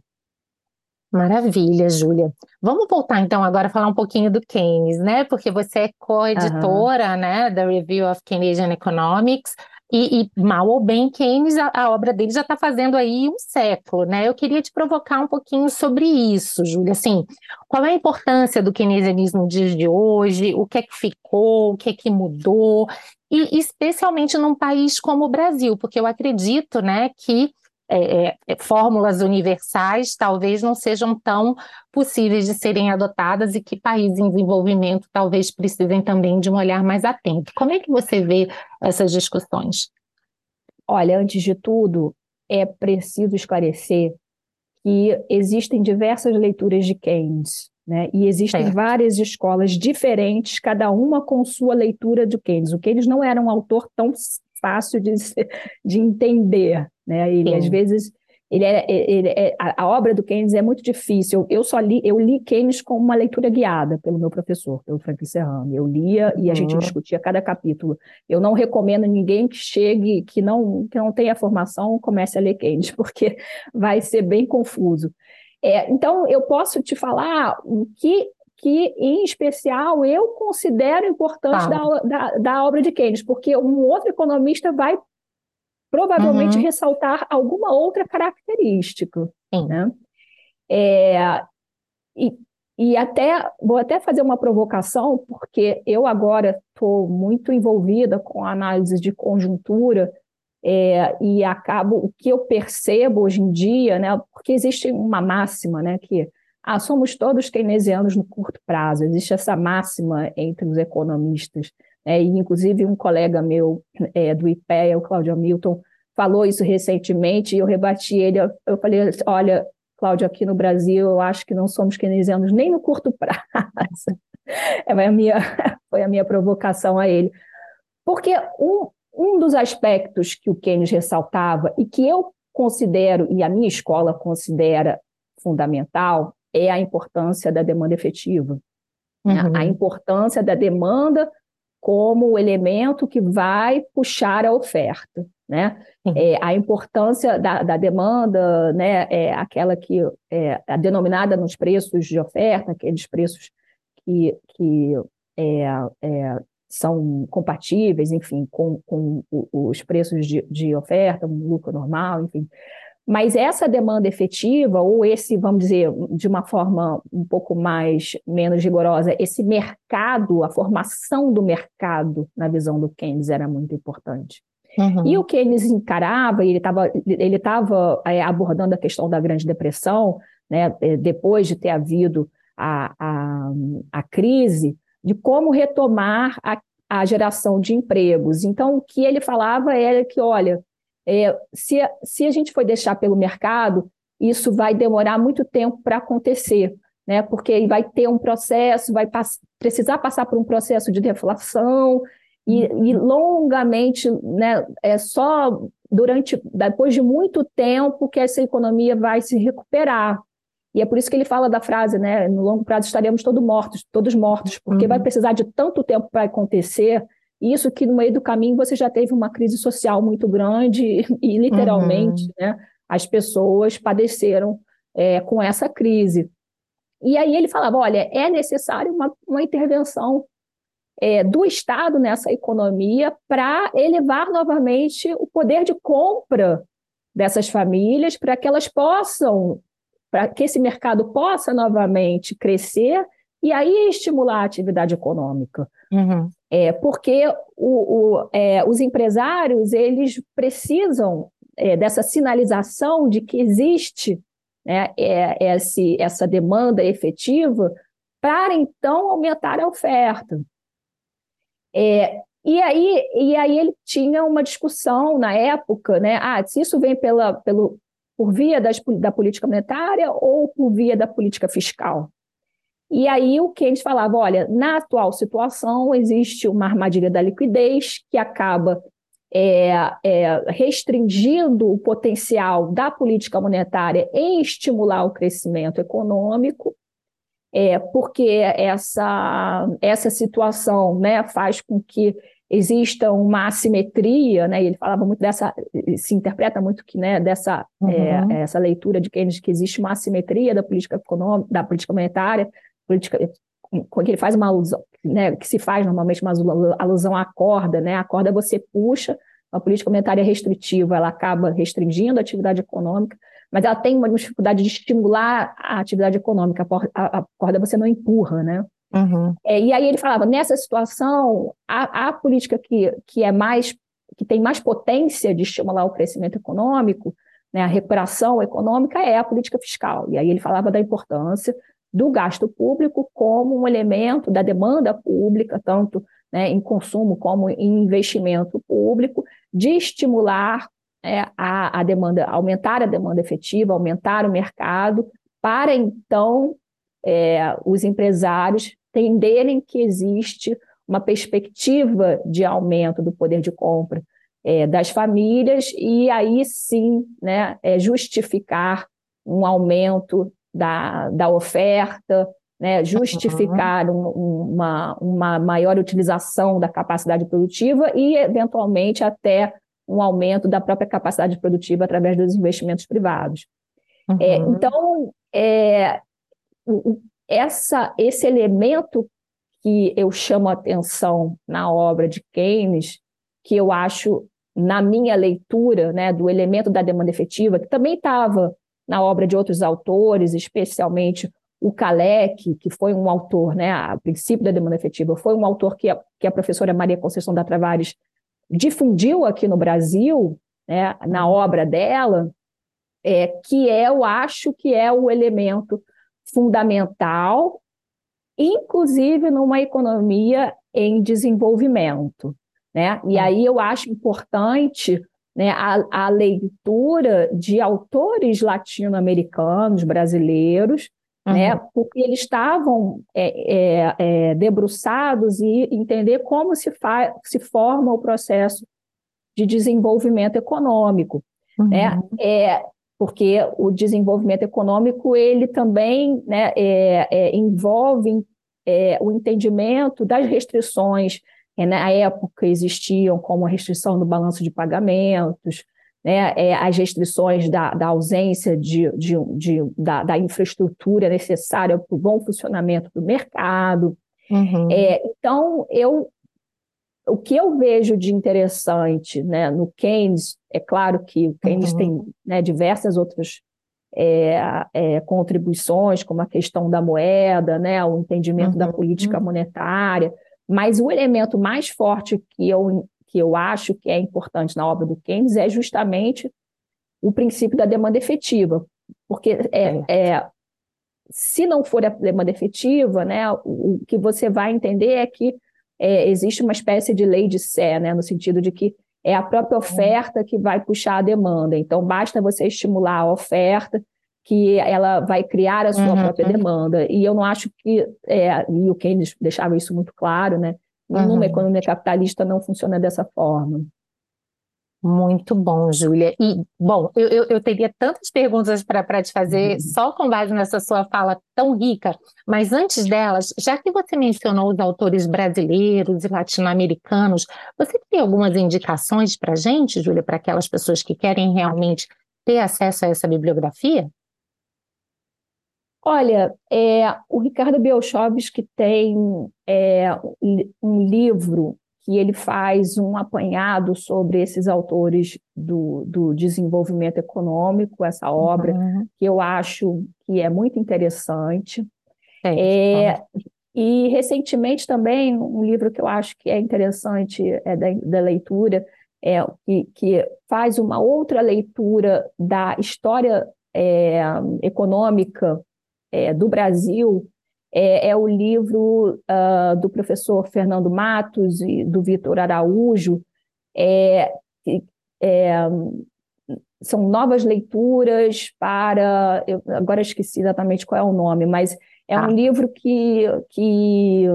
[1.11, 2.31] Maravilha, Júlia.
[2.61, 5.23] Vamos voltar então agora a falar um pouquinho do Keynes, né?
[5.23, 7.17] Porque você é co-editora, uhum.
[7.17, 9.55] né, da Review of Keynesian Economics.
[9.91, 13.39] E, e, mal ou bem, Keynes, a, a obra dele já está fazendo aí um
[13.39, 14.27] século, né?
[14.27, 16.91] Eu queria te provocar um pouquinho sobre isso, Júlia.
[16.91, 17.25] Assim,
[17.67, 20.53] qual é a importância do keynesianismo no dia de hoje?
[20.53, 21.73] O que é que ficou?
[21.73, 22.87] O que é que mudou?
[23.31, 27.51] E especialmente num país como o Brasil, porque eu acredito, né, que
[27.89, 31.55] é, é, é, fórmulas universais talvez não sejam tão
[31.91, 36.83] possíveis de serem adotadas e que países em desenvolvimento talvez precisem também de um olhar
[36.83, 37.51] mais atento.
[37.55, 38.47] Como é que você vê
[38.79, 39.89] essas discussões?
[40.87, 42.15] Olha, antes de tudo,
[42.47, 44.13] é preciso esclarecer
[44.83, 48.09] que existem diversas leituras de Keynes, né?
[48.13, 48.75] E existem certo.
[48.75, 52.71] várias escolas diferentes, cada uma com sua leitura de Keynes.
[52.71, 54.13] O Keynes não era um autor tão
[54.61, 55.13] fácil de,
[55.83, 57.33] de entender, né?
[57.33, 57.57] Ele, Sim.
[57.57, 58.11] às vezes,
[58.51, 61.41] ele é, ele é, a, obra do Keynes é muito difícil.
[61.41, 64.97] Eu, eu só li, eu li Keynes com uma leitura guiada pelo meu professor, pelo
[64.97, 65.75] Frank Serrano.
[65.75, 66.79] Eu lia e a gente uhum.
[66.79, 67.97] discutia cada capítulo.
[68.27, 72.55] Eu não recomendo ninguém que chegue, que não, que não tenha formação, comece a ler
[72.55, 73.37] Keynes, porque
[73.71, 75.13] vai ser bem confuso.
[75.61, 78.29] É, então, eu posso te falar o que,
[78.61, 84.09] que, em especial, eu considero importante da, da, da obra de Keynes, porque um outro
[84.09, 84.97] economista vai
[85.89, 86.63] provavelmente uhum.
[86.63, 89.29] ressaltar alguma outra característica.
[89.53, 89.67] Sim.
[89.67, 89.91] Né?
[90.69, 91.41] É,
[92.15, 92.37] e,
[92.77, 98.51] e até vou até fazer uma provocação, porque eu agora estou muito envolvida com a
[98.51, 100.11] análise de conjuntura
[100.63, 104.21] é, e acabo o que eu percebo hoje em dia, né?
[104.33, 105.97] Porque existe uma máxima, né?
[105.97, 106.29] Que
[106.71, 109.03] ah, somos todos keynesianos no curto prazo.
[109.03, 111.71] Existe essa máxima entre os economistas.
[112.05, 115.81] É, e, inclusive, um colega meu é, do IPEA, o Cláudio Hamilton,
[116.15, 118.37] falou isso recentemente e eu rebati ele.
[118.67, 119.65] Eu, falei: olha,
[119.97, 124.19] Cláudio, aqui no Brasil, eu acho que não somos keynesianos nem no curto prazo.
[124.85, 125.37] é, a minha,
[125.89, 127.31] foi a minha provocação a ele.
[128.05, 133.49] Porque um, um dos aspectos que o Keynes ressaltava e que eu considero, e a
[133.49, 134.99] minha escola considera
[135.41, 138.59] fundamental, é a importância da demanda efetiva.
[139.25, 139.55] Uhum.
[139.55, 141.29] A importância da demanda
[141.81, 145.25] como o elemento que vai puxar a oferta.
[145.47, 145.83] Né?
[146.15, 152.19] É, a importância da, da, demanda, né, é aquela que é denominada nos preços de
[152.19, 153.49] oferta, aqueles preços
[154.05, 154.93] que, que
[155.35, 155.65] é,
[156.03, 162.47] é, são compatíveis, enfim, com, com os preços de, de oferta, um lucro normal, enfim.
[163.09, 168.63] Mas essa demanda efetiva, ou esse, vamos dizer, de uma forma um pouco mais menos
[168.63, 174.43] rigorosa, esse mercado, a formação do mercado, na visão do Keynes, era muito importante.
[174.77, 175.07] Uhum.
[175.07, 180.19] E o Keynes encarava, ele estava ele tava, é, abordando a questão da Grande Depressão,
[180.47, 183.51] né, é, depois de ter havido a, a,
[183.91, 188.43] a crise, de como retomar a, a geração de empregos.
[188.43, 190.63] Então, o que ele falava era que, olha,
[191.09, 195.97] é, se, se a gente for deixar pelo mercado, isso vai demorar muito tempo para
[195.97, 196.75] acontecer,
[197.07, 197.23] né?
[197.23, 202.01] Porque vai ter um processo, vai pass precisar passar por um processo de deflação
[202.45, 204.63] e, e, longamente, né?
[204.83, 210.21] É só durante depois de muito tempo que essa economia vai se recuperar.
[210.75, 212.27] E é por isso que ele fala da frase, né?
[212.27, 214.89] No longo prazo estaremos todos mortos, todos mortos, porque uhum.
[214.89, 217.03] vai precisar de tanto tempo para acontecer
[217.41, 221.37] isso que no meio do caminho você já teve uma crise social muito grande e,
[221.37, 222.33] literalmente, uhum.
[222.39, 224.59] né, as pessoas padeceram
[224.95, 226.29] é, com essa crise.
[227.01, 230.25] E aí ele falava, olha, é necessário uma, uma intervenção
[231.01, 236.63] é, do Estado nessa economia para elevar novamente o poder de compra
[237.15, 239.61] dessas famílias, para que elas possam,
[240.11, 243.05] para que esse mercado possa novamente crescer
[243.41, 245.69] e aí estimular a atividade econômica.
[245.91, 246.29] Uhum.
[246.51, 254.19] É, porque o, o, é, os empresários eles precisam é, dessa sinalização de que existe
[254.65, 257.73] né, é, esse, essa demanda efetiva
[258.21, 260.39] para então aumentar a oferta.
[261.73, 266.17] É, e aí, e aí ele tinha uma discussão na época, né?
[266.21, 267.77] Ah, se isso vem pela, pelo,
[268.17, 272.09] por via das, da política monetária ou por via da política fiscal.
[272.91, 278.17] E aí o Keynes falava, olha, na atual situação existe uma armadilha da liquidez que
[278.17, 278.81] acaba
[279.31, 286.75] é, é, restringindo o potencial da política monetária em estimular o crescimento econômico,
[287.53, 292.15] é, porque essa, essa situação né, faz com que
[292.49, 294.63] exista uma assimetria, né?
[294.63, 295.53] Ele falava muito dessa,
[295.97, 298.31] se interpreta muito que, né, dessa uhum.
[298.31, 302.49] é, essa leitura de Keynes que existe uma assimetria da política econômica, da política monetária,
[302.89, 303.17] política
[304.03, 306.33] que ele faz uma alusão, né, que se faz normalmente uma
[306.79, 307.95] alusão à corda, né?
[307.95, 309.17] A corda você puxa,
[309.51, 313.15] a política monetária restritiva, ela acaba restringindo a atividade econômica,
[313.51, 317.85] mas ela tem uma dificuldade de estimular a atividade econômica, a, a corda você não
[317.85, 318.65] empurra, né?
[318.91, 319.35] Uhum.
[319.45, 323.75] É, e aí ele falava, nessa situação, a, a, política que, que é mais,
[324.17, 327.15] que tem mais potência de estimular o crescimento econômico,
[327.53, 330.07] né, a recuperação econômica é a política fiscal.
[330.09, 331.55] E aí ele falava da importância
[331.91, 337.83] do gasto público como um elemento da demanda pública, tanto né, em consumo como em
[337.83, 339.23] investimento público,
[339.53, 340.69] de estimular
[341.03, 345.07] é, a, a demanda, aumentar a demanda efetiva, aumentar o mercado,
[345.41, 346.55] para então
[347.05, 354.01] é, os empresários entenderem que existe uma perspectiva de aumento do poder de compra
[354.43, 358.87] é, das famílias e aí sim né, é, justificar
[359.25, 362.27] um aumento da, da oferta,
[362.59, 364.09] né, justificar um,
[364.51, 369.53] uma, uma maior utilização da capacidade produtiva e, eventualmente, até
[369.87, 373.47] um aumento da própria capacidade produtiva através dos investimentos privados.
[374.09, 374.17] Uhum.
[374.19, 376.01] É, então, é,
[377.27, 379.07] essa, esse elemento
[379.61, 382.99] que eu chamo a atenção na obra de Keynes,
[383.43, 388.55] que eu acho, na minha leitura, né, do elemento da demanda efetiva, que também estava
[388.89, 394.43] na obra de outros autores, especialmente o Kalec, que foi um autor, né, a princípio
[394.43, 397.95] da demanda efetiva, foi um autor que a, que a professora Maria Conceição da Travares
[398.49, 402.31] difundiu aqui no Brasil, né, na obra dela,
[403.03, 405.79] é, que é, eu acho que é o elemento
[406.33, 407.61] fundamental,
[408.35, 412.35] inclusive numa economia em desenvolvimento.
[412.73, 412.99] Né?
[413.05, 413.21] E hum.
[413.21, 414.99] aí eu acho importante
[415.39, 420.89] né, a, a leitura de autores latino-americanos, brasileiros,
[421.25, 421.59] né, uhum.
[421.61, 426.69] né, porque eles estavam é, é, é, debruçados e entender como se,
[427.23, 428.67] se forma o processo
[429.37, 431.23] de desenvolvimento econômico.
[431.57, 431.89] Né?
[431.89, 432.01] Uhum.
[432.01, 432.01] Né?
[432.19, 432.65] É,
[432.97, 438.25] porque o desenvolvimento econômico ele também né, é, é, envolve
[438.65, 441.21] é, o entendimento das restrições
[441.59, 445.65] que na época existiam, como a restrição do balanço de pagamentos,
[446.01, 451.93] né, é, as restrições da, da ausência de, de, de da, da, infraestrutura necessária para
[451.93, 453.97] o bom funcionamento do mercado.
[454.31, 454.71] Uhum.
[454.71, 456.09] É, então, eu
[457.05, 461.77] o que eu vejo de interessante né, no Keynes, é claro que o Keynes uhum.
[461.77, 463.41] tem né, diversas outras
[463.97, 468.59] é, é, contribuições, como a questão da moeda, né, o entendimento uhum.
[468.59, 470.13] da política monetária,
[470.49, 474.83] mas o elemento mais forte que eu, que eu acho que é importante na obra
[474.83, 476.31] do Keynes é justamente
[476.99, 478.65] o princípio da demanda efetiva,
[479.07, 480.27] porque é, é.
[481.11, 485.35] se não for a demanda efetiva, né, o, o que você vai entender é que
[485.77, 489.21] é, existe uma espécie de lei de Sé, né, no sentido de que é a
[489.21, 491.57] própria oferta que vai puxar a demanda.
[491.57, 493.81] Então, basta você estimular a oferta
[494.29, 496.03] que ela vai criar a sua uhum.
[496.03, 496.85] própria demanda.
[496.87, 500.55] E eu não acho que, é, e o Keynes deixava isso muito claro, né,
[500.87, 501.07] uhum.
[501.07, 503.65] numa economia capitalista não funciona dessa forma.
[504.83, 506.13] Muito bom, Júlia.
[506.19, 509.59] E, bom, eu, eu, eu, teria tantas perguntas para te fazer uhum.
[509.59, 514.53] só com base nessa sua fala tão rica, mas antes delas, já que você mencionou
[514.53, 517.25] os autores brasileiros e latino-americanos,
[517.57, 521.87] você tem algumas indicações para a gente, Júlia, para aquelas pessoas que querem realmente
[522.23, 523.89] ter acesso a essa bibliografia?
[525.91, 528.95] Olha, é, o Ricardo Bielchowski tem
[529.47, 529.89] é,
[530.61, 538.11] um livro que ele faz um apanhado sobre esses autores do, do desenvolvimento econômico, essa
[538.11, 538.85] obra, uhum.
[538.99, 541.65] que eu acho que é muito interessante.
[542.23, 543.01] É,
[543.55, 548.63] E recentemente também um livro que eu acho que é interessante é da, da leitura
[549.03, 554.03] é que, que faz uma outra leitura da história é,
[554.43, 555.43] econômica
[555.91, 557.07] é, do Brasil
[557.51, 563.01] é, é o livro uh, do professor Fernando Matos e do Vitor Araújo.
[563.55, 564.11] É,
[565.01, 565.47] é,
[566.61, 569.23] são novas leituras para.
[569.27, 572.07] Eu agora esqueci exatamente qual é o nome, mas é ah.
[572.07, 574.05] um livro que, que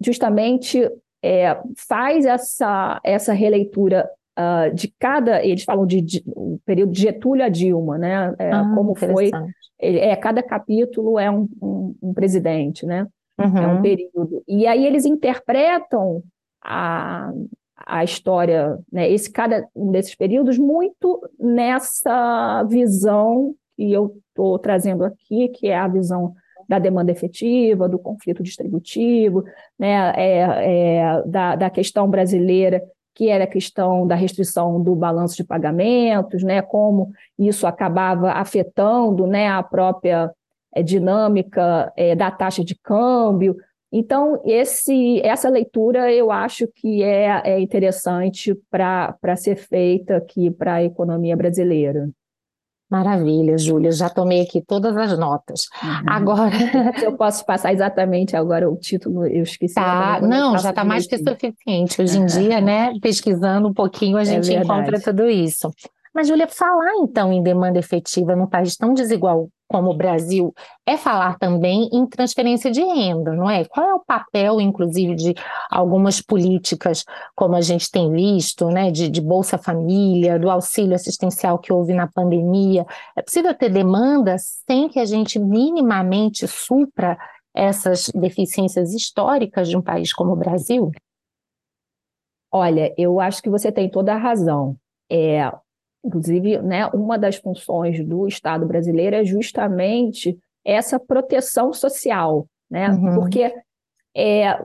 [0.00, 0.88] justamente
[1.22, 5.44] é, faz essa, essa releitura uh, de cada.
[5.44, 8.34] Eles falam de, de o período de Getúlio a Dilma, né?
[8.38, 9.30] É, ah, como foi.
[9.78, 13.06] É, cada capítulo é um, um, um presidente, né?
[13.38, 13.58] Uhum.
[13.58, 13.82] É um uhum.
[13.82, 14.42] período.
[14.48, 16.22] E aí eles interpretam
[16.64, 17.30] a,
[17.76, 25.04] a história, né, esse cada um desses períodos muito nessa visão que eu estou trazendo
[25.04, 26.34] aqui, que é a visão
[26.68, 29.44] da demanda efetiva, do conflito distributivo,
[29.78, 32.82] né, é, é, da, da questão brasileira,
[33.16, 39.26] que era a questão da restrição do balanço de pagamentos, né, como isso acabava afetando
[39.26, 40.30] né, a própria
[40.74, 43.56] é, dinâmica é, da taxa de câmbio.
[43.90, 50.74] Então, esse, essa leitura eu acho que é, é interessante para ser feita aqui para
[50.74, 52.10] a economia brasileira.
[52.88, 55.66] Maravilha, Júlia, já tomei aqui todas as notas.
[55.82, 56.04] Uhum.
[56.06, 56.56] Agora.
[57.02, 59.74] Eu posso passar exatamente agora o título, eu esqueci.
[59.74, 62.00] Tá, não, já está mais que suficiente.
[62.00, 65.70] Hoje em dia, né, pesquisando um pouquinho, a é gente é encontra tudo isso.
[66.14, 70.54] Mas, Júlia, falar então em demanda efetiva num país tão desigual como o Brasil
[70.86, 73.64] é falar também em transferência de renda, não é?
[73.64, 75.34] Qual é o papel, inclusive, de
[75.70, 81.58] algumas políticas, como a gente tem visto, né, de, de Bolsa Família, do auxílio assistencial
[81.58, 82.86] que houve na pandemia?
[83.16, 87.18] É possível ter demanda sem que a gente minimamente supra
[87.54, 90.92] essas deficiências históricas de um país como o Brasil?
[92.52, 94.76] Olha, eu acho que você tem toda a razão.
[95.10, 95.50] É,
[96.06, 102.90] Inclusive, né, uma das funções do Estado brasileiro é justamente essa proteção social, né?
[102.90, 103.14] Uhum.
[103.16, 103.52] Porque
[104.16, 104.58] é,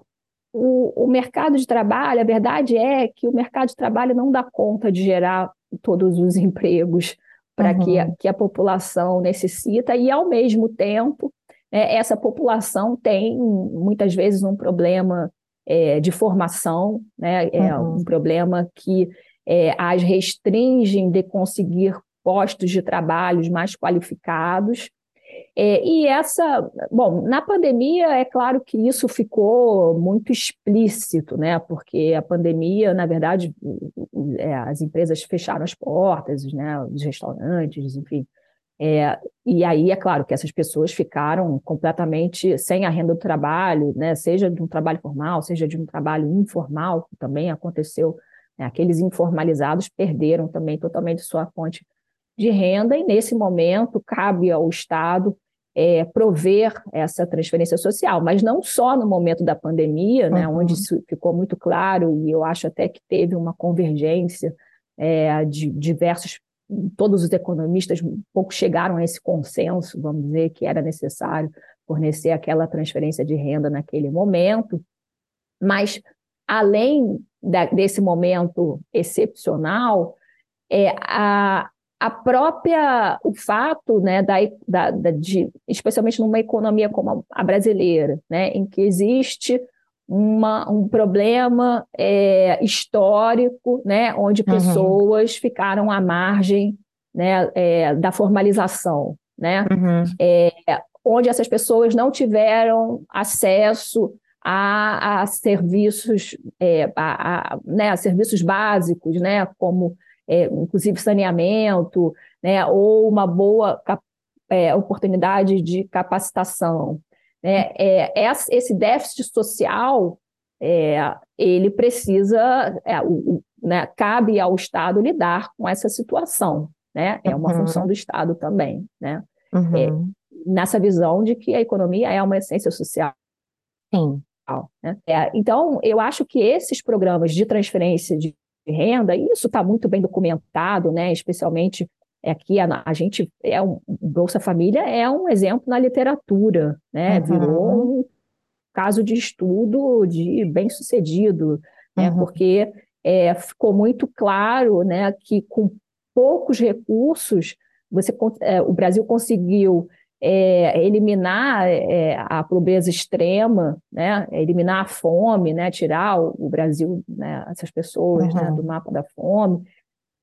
[0.53, 4.43] o, o mercado de trabalho, a verdade é que o mercado de trabalho não dá
[4.43, 5.51] conta de gerar
[5.81, 7.17] todos os empregos
[7.55, 7.79] para uhum.
[7.79, 11.33] que, a, que a população necessita, e ao mesmo tempo,
[11.71, 15.31] né, essa população tem muitas vezes um problema
[15.65, 17.97] é, de formação, né, é uhum.
[17.97, 19.09] um problema que
[19.45, 24.89] é, as restringem de conseguir postos de trabalhos mais qualificados.
[25.55, 31.59] É, e essa, bom, na pandemia é claro que isso ficou muito explícito, né?
[31.59, 33.53] Porque a pandemia, na verdade,
[34.37, 36.81] é, as empresas fecharam as portas, né?
[36.85, 38.25] Os restaurantes, enfim.
[38.83, 43.93] É, e aí é claro que essas pessoas ficaram completamente sem a renda do trabalho,
[43.95, 44.15] né?
[44.15, 48.17] Seja de um trabalho formal, seja de um trabalho informal, que também aconteceu?
[48.63, 51.85] Aqueles informalizados perderam também totalmente sua fonte
[52.37, 55.35] de renda, e nesse momento cabe ao Estado
[55.75, 60.59] é, prover essa transferência social, mas não só no momento da pandemia, né, uhum.
[60.59, 64.53] onde isso ficou muito claro, e eu acho até que teve uma convergência
[64.97, 66.39] é, de diversos,
[66.95, 71.49] todos os economistas um pouco chegaram a esse consenso, vamos dizer, que era necessário
[71.87, 74.81] fornecer aquela transferência de renda naquele momento,
[75.61, 76.01] mas
[76.47, 80.15] além da, desse momento excepcional,
[80.69, 84.35] é a, a própria o fato, né, da,
[84.67, 89.61] da, da, de, especialmente numa economia como a brasileira, né, em que existe
[90.07, 94.53] uma, um problema é, histórico, né, onde uhum.
[94.53, 95.41] pessoas uhum.
[95.41, 96.77] ficaram à margem,
[97.13, 100.03] né, é, da formalização, né, uhum.
[100.19, 100.51] é,
[101.03, 108.41] onde essas pessoas não tiveram acesso a, a serviços, é, a, a, né, a serviços
[108.41, 109.95] básicos, né, como
[110.27, 113.81] é, inclusive saneamento, né, ou uma boa
[114.49, 116.99] é, oportunidade de capacitação.
[117.43, 117.71] Né?
[117.77, 120.19] É, esse déficit social,
[120.59, 126.69] é, ele precisa, é, o, né, cabe ao Estado lidar com essa situação.
[126.93, 127.19] Né?
[127.23, 127.59] É uma uhum.
[127.59, 128.85] função do Estado também.
[128.99, 129.23] Né?
[129.53, 130.13] Uhum.
[130.45, 133.13] nessa visão de que a economia é uma essência social.
[133.93, 134.23] Sim.
[134.83, 134.97] Né?
[135.07, 138.35] É, então, eu acho que esses programas de transferência de
[138.67, 141.11] renda, isso está muito bem documentado, né?
[141.11, 141.89] especialmente
[142.23, 147.19] aqui a, a gente é um Bolsa Família é um exemplo na literatura, né?
[147.19, 147.25] Uhum.
[147.25, 148.05] Virou um
[148.73, 151.59] caso de estudo de bem sucedido,
[151.97, 152.09] né?
[152.11, 152.19] Uhum.
[152.19, 152.71] Porque
[153.03, 155.71] é, ficou muito claro, né, que com
[156.13, 157.55] poucos recursos
[157.89, 159.89] você é, o Brasil conseguiu
[160.21, 167.03] é, eliminar é, a pobreza extrema, né, eliminar a fome, né, tirar o, o Brasil,
[167.09, 168.49] né, essas pessoas né, uhum.
[168.49, 169.63] né, do mapa da fome,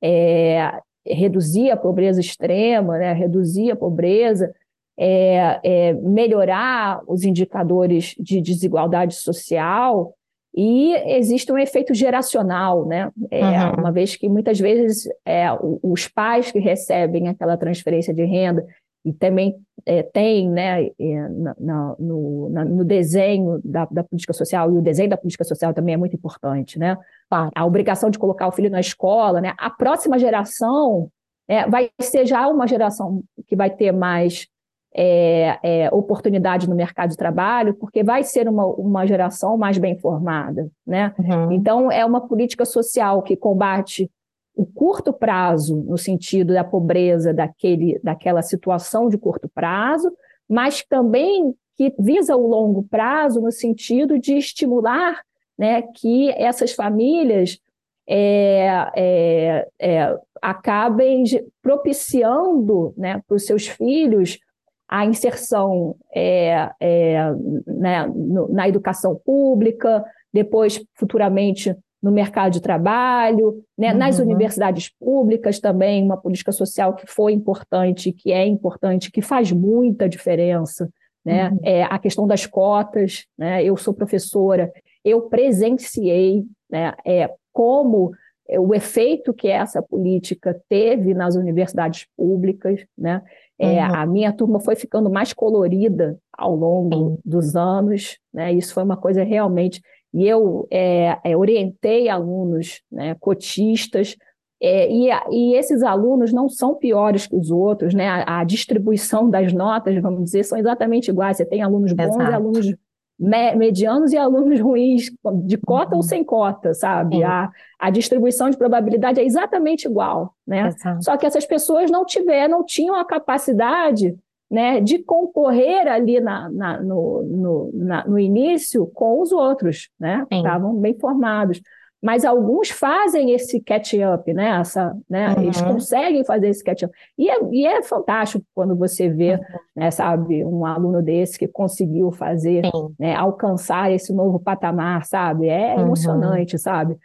[0.00, 0.72] é,
[1.04, 4.54] reduzir a pobreza extrema, né, reduzir a pobreza,
[4.96, 10.14] é, é, melhorar os indicadores de desigualdade social,
[10.54, 13.12] e existe um efeito geracional, né?
[13.30, 13.74] É, uhum.
[13.78, 15.46] Uma vez que muitas vezes é,
[15.82, 18.66] os pais que recebem aquela transferência de renda
[19.08, 19.56] e também
[19.86, 24.76] é, tem né, é, na, na, no, na, no, desenho da, da, política social, e
[24.76, 26.96] o desenho da política social também é muito importante, né?
[27.30, 29.54] A obrigação de colocar o filho na escola, né?
[29.58, 31.10] A próxima geração
[31.48, 34.46] é, vai ser já uma geração que vai ter mais
[34.94, 39.98] é, é, oportunidade no mercado de trabalho, porque vai ser uma, uma geração mais bem
[39.98, 41.14] formada, né?
[41.18, 41.52] Uhum.
[41.52, 44.10] Então, é uma política social que combate
[44.58, 50.10] o curto prazo, no sentido da pobreza daquele, daquela situação de curto prazo,
[50.48, 55.22] mas também que visa o longo prazo no sentido de estimular
[55.56, 57.60] né, que essas famílias
[58.04, 61.22] é, é, é, acabem
[61.62, 64.40] propiciando né, para os seus filhos
[64.88, 67.30] a inserção é, é,
[67.64, 68.12] né,
[68.48, 73.98] na educação pública, depois, futuramente, no mercado de trabalho, né, uhum.
[73.98, 79.50] nas universidades públicas também, uma política social que foi importante, que é importante, que faz
[79.50, 80.88] muita diferença.
[81.24, 81.50] Né?
[81.50, 81.58] Uhum.
[81.62, 83.64] É, a questão das cotas, né?
[83.64, 84.72] eu sou professora,
[85.04, 88.12] eu presenciei né, é, como
[88.56, 93.22] o efeito que essa política teve nas universidades públicas, né?
[93.58, 93.94] É, uhum.
[93.94, 98.52] A minha turma foi ficando mais colorida ao longo dos anos, né?
[98.52, 99.82] Isso foi uma coisa realmente.
[100.14, 104.16] E eu é, é, orientei alunos né, cotistas,
[104.60, 108.08] é, e, e, esses alunos não são piores que os outros, né?
[108.08, 111.36] A, a, distribuição das notas, vamos dizer, são exatamente iguais.
[111.36, 112.30] Você tem alunos bons Exato.
[112.30, 112.74] e alunos
[113.18, 115.10] me, medianos e alunos ruins,
[115.44, 115.98] de cota uhum.
[115.98, 117.22] ou sem cota, sabe?
[117.22, 120.68] A, a distribuição de probabilidade é exatamente igual, né?
[120.68, 121.04] Exato.
[121.04, 124.16] Só que essas pessoas não tiveram, não tinham a capacidade
[124.50, 130.26] né, de concorrer ali na, na, no, no, na, no início com os outros, né?
[130.30, 131.60] Estavam bem formados
[132.00, 134.60] mas alguns fazem esse catch-up, né?
[134.60, 135.34] Essa, né?
[135.34, 135.42] Uhum.
[135.42, 136.94] Eles conseguem fazer esse catch-up.
[137.16, 139.40] E é, e é fantástico quando você vê, uhum.
[139.74, 142.62] né, sabe, um aluno desse que conseguiu fazer,
[142.98, 145.48] né, alcançar esse novo patamar, sabe?
[145.48, 145.80] É uhum.
[145.82, 146.96] emocionante, sabe?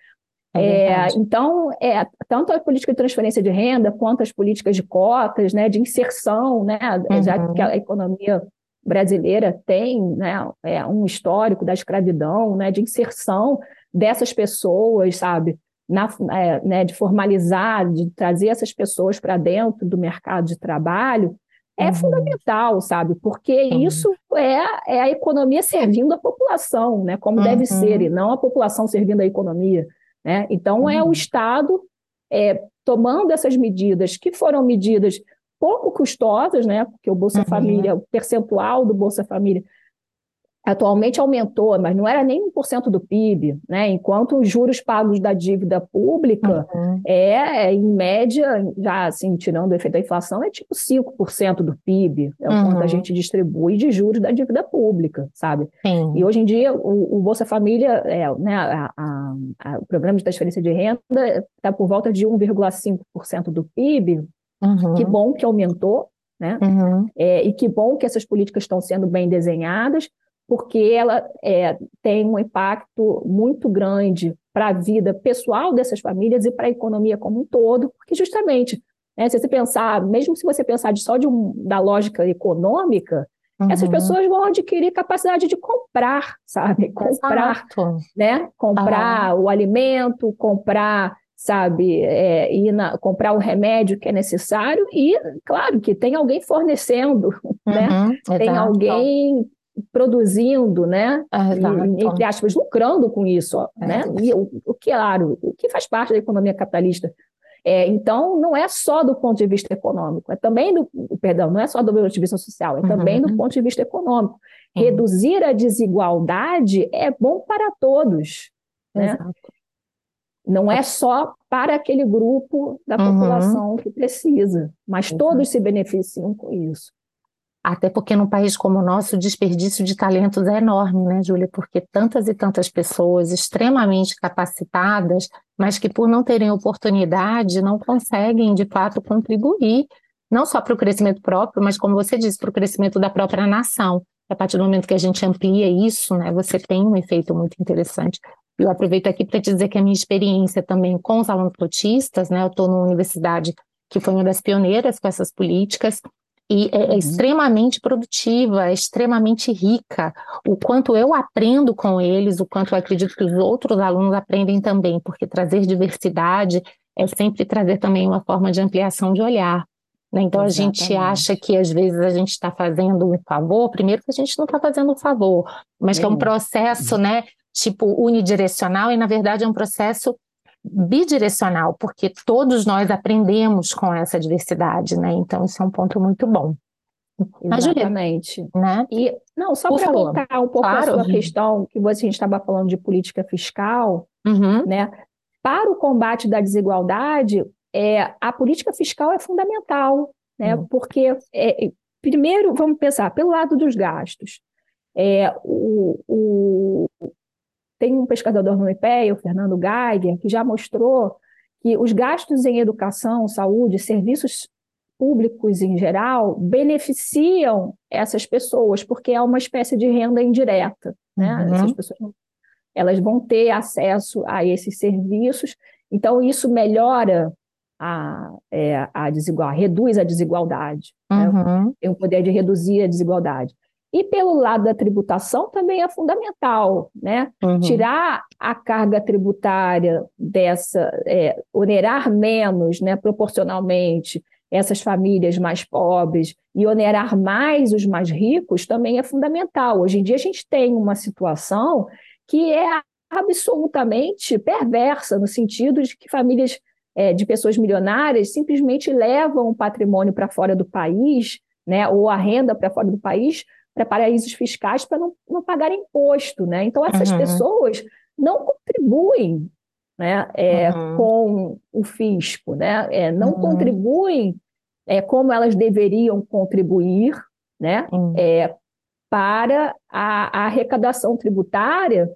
[0.55, 4.83] É, é então, é, tanto a política de transferência de renda quanto as políticas de
[4.83, 6.79] cotas, né, de inserção, né,
[7.23, 7.73] já que a uhum.
[7.73, 8.43] economia
[8.85, 13.59] brasileira tem né, é, um histórico da escravidão, né, de inserção
[13.93, 15.57] dessas pessoas, sabe?
[15.87, 21.35] Na, é, né, de formalizar, de trazer essas pessoas para dentro do mercado de trabalho,
[21.77, 21.93] é uhum.
[21.93, 23.15] fundamental, sabe?
[23.15, 23.81] Porque uhum.
[23.81, 27.17] isso é, é a economia servindo a população, né?
[27.17, 27.43] Como uhum.
[27.43, 29.85] deve ser, e não a população servindo a economia.
[30.23, 30.47] Né?
[30.49, 31.11] Então, é o uhum.
[31.11, 31.81] Estado
[32.31, 35.19] é, tomando essas medidas, que foram medidas
[35.59, 36.85] pouco custosas, né?
[36.85, 37.45] Porque o Bolsa uhum.
[37.45, 39.63] Família, o percentual do Bolsa Família
[40.65, 43.89] atualmente aumentou, mas não era nem 1% do PIB, né?
[43.89, 47.01] enquanto os juros pagos da dívida pública uhum.
[47.05, 51.75] é, é, em média, já assim, tirando o efeito da inflação, é tipo 5% do
[51.85, 52.63] PIB, é o uhum.
[52.63, 52.87] quanto a uhum.
[52.87, 55.67] gente distribui de juros da dívida pública, sabe?
[55.85, 56.13] Sim.
[56.15, 60.17] E hoje em dia o, o Bolsa Família, é, né, a, a, a, o programa
[60.17, 64.23] de transferência de renda está por volta de 1,5% do PIB,
[64.61, 64.93] uhum.
[64.95, 66.07] que bom que aumentou,
[66.39, 66.57] né?
[66.61, 67.07] Uhum.
[67.17, 70.09] É, e que bom que essas políticas estão sendo bem desenhadas,
[70.53, 76.51] porque ela é, tem um impacto muito grande para a vida pessoal dessas famílias e
[76.51, 78.79] para a economia como um todo, porque justamente,
[79.17, 83.27] né, se você pensar, mesmo se você pensar de só de um, da lógica econômica,
[83.59, 83.71] uhum.
[83.71, 86.91] essas pessoas vão adquirir capacidade de comprar, sabe?
[86.93, 87.97] Comprar, Exato.
[88.15, 88.47] né?
[88.55, 95.19] Comprar o alimento, comprar sabe, é, ir na, comprar o remédio que é necessário e,
[95.43, 97.29] claro, que tem alguém fornecendo,
[97.65, 97.89] né?
[97.89, 98.37] uhum, né?
[98.37, 99.49] Tem alguém
[99.91, 101.25] produzindo, né?
[101.31, 103.85] Ah, e, entre aspas, lucrando com isso, é.
[103.85, 104.03] né?
[104.21, 107.13] E o, o que, claro, o que faz parte da economia capitalista.
[107.65, 110.89] É, então, não é só do ponto de vista econômico, é também do,
[111.21, 112.87] perdão, não é só do ponto de vista social, é uhum.
[112.87, 114.39] também do ponto de vista econômico.
[114.75, 114.83] Uhum.
[114.83, 118.51] Reduzir a desigualdade é bom para todos,
[118.93, 119.17] né?
[120.45, 123.13] Não é só para aquele grupo da uhum.
[123.13, 126.91] população que precisa, mas todos se beneficiam com isso.
[127.63, 131.47] Até porque num país como o nosso, o desperdício de talentos é enorme, né, Júlia?
[131.51, 138.53] Porque tantas e tantas pessoas extremamente capacitadas, mas que por não terem oportunidade não conseguem,
[138.53, 139.85] de fato, contribuir
[140.29, 143.45] não só para o crescimento próprio, mas como você disse, para o crescimento da própria
[143.45, 144.01] nação.
[144.27, 147.55] A partir do momento que a gente amplia isso, né, você tem um efeito muito
[147.59, 148.19] interessante.
[148.57, 152.41] Eu aproveito aqui para dizer que a minha experiência também com os alunos cotistas, né,
[152.41, 153.53] eu estou numa universidade
[153.89, 156.01] que foi uma das pioneiras com essas políticas,
[156.49, 156.97] e é, é uhum.
[156.97, 160.13] extremamente produtiva, é extremamente rica.
[160.47, 164.61] O quanto eu aprendo com eles, o quanto eu acredito que os outros alunos aprendem
[164.61, 166.61] também, porque trazer diversidade
[166.97, 169.65] é sempre trazer também uma forma de ampliação de olhar.
[170.11, 170.21] Né?
[170.21, 170.83] Então Exatamente.
[170.83, 174.13] a gente acha que às vezes a gente está fazendo um favor, primeiro que a
[174.13, 178.97] gente não está fazendo um favor, mas que é um processo, né, tipo unidirecional e
[178.97, 180.15] na verdade é um processo
[180.63, 185.11] bidirecional, porque todos nós aprendemos com essa diversidade, né?
[185.11, 186.55] Então, isso é um ponto muito bom.
[187.41, 188.47] Exatamente.
[188.55, 188.87] né?
[188.91, 190.99] E, não, só para voltar um pouco claro.
[190.99, 194.65] a sua questão, que a gente estava falando de política fiscal, uhum.
[194.65, 194.91] né?
[195.41, 197.43] Para o combate da desigualdade,
[197.73, 200.55] é, a política fiscal é fundamental, né?
[200.55, 200.65] Uhum.
[200.67, 204.39] Porque, é, primeiro, vamos pensar pelo lado dos gastos.
[204.95, 206.89] É, o, o,
[207.83, 211.17] tem um pesquisador no IPE, o Fernando Geiger, que já mostrou
[211.61, 214.47] que os gastos em educação, saúde, serviços
[214.97, 220.95] públicos em geral beneficiam essas pessoas, porque é uma espécie de renda indireta.
[221.17, 221.35] Né?
[221.35, 221.55] Uhum.
[221.55, 222.13] Essas pessoas
[222.73, 225.53] elas vão ter acesso a esses serviços,
[225.91, 227.33] então isso melhora
[227.77, 231.27] a, é, a desigualdade, reduz a desigualdade, né?
[231.27, 231.65] uhum.
[231.65, 231.71] né?
[231.81, 233.53] tem o poder de reduzir a desigualdade.
[233.93, 237.31] E pelo lado da tributação também é fundamental, né?
[237.43, 237.59] Uhum.
[237.59, 246.65] Tirar a carga tributária dessa, é, onerar menos, né, proporcionalmente, essas famílias mais pobres e
[246.65, 249.81] onerar mais os mais ricos também é fundamental.
[249.81, 251.87] Hoje em dia a gente tem uma situação
[252.27, 256.59] que é absolutamente perversa, no sentido de que famílias
[256.95, 262.15] é, de pessoas milionárias simplesmente levam o patrimônio para fora do país, né, ou a
[262.15, 266.63] renda para fora do país, para paraísos fiscais para não, não pagar imposto, né?
[266.63, 267.17] Então essas uhum.
[267.17, 267.83] pessoas
[268.17, 269.49] não contribuem
[269.97, 270.97] né, é, uhum.
[270.97, 272.87] com o fisco, né?
[272.91, 273.41] É, não uhum.
[273.41, 274.35] contribuem
[274.85, 277.15] é, como elas deveriam contribuir,
[277.59, 277.87] né?
[278.17, 278.53] É,
[279.09, 282.11] para a, a, arrecadação tributária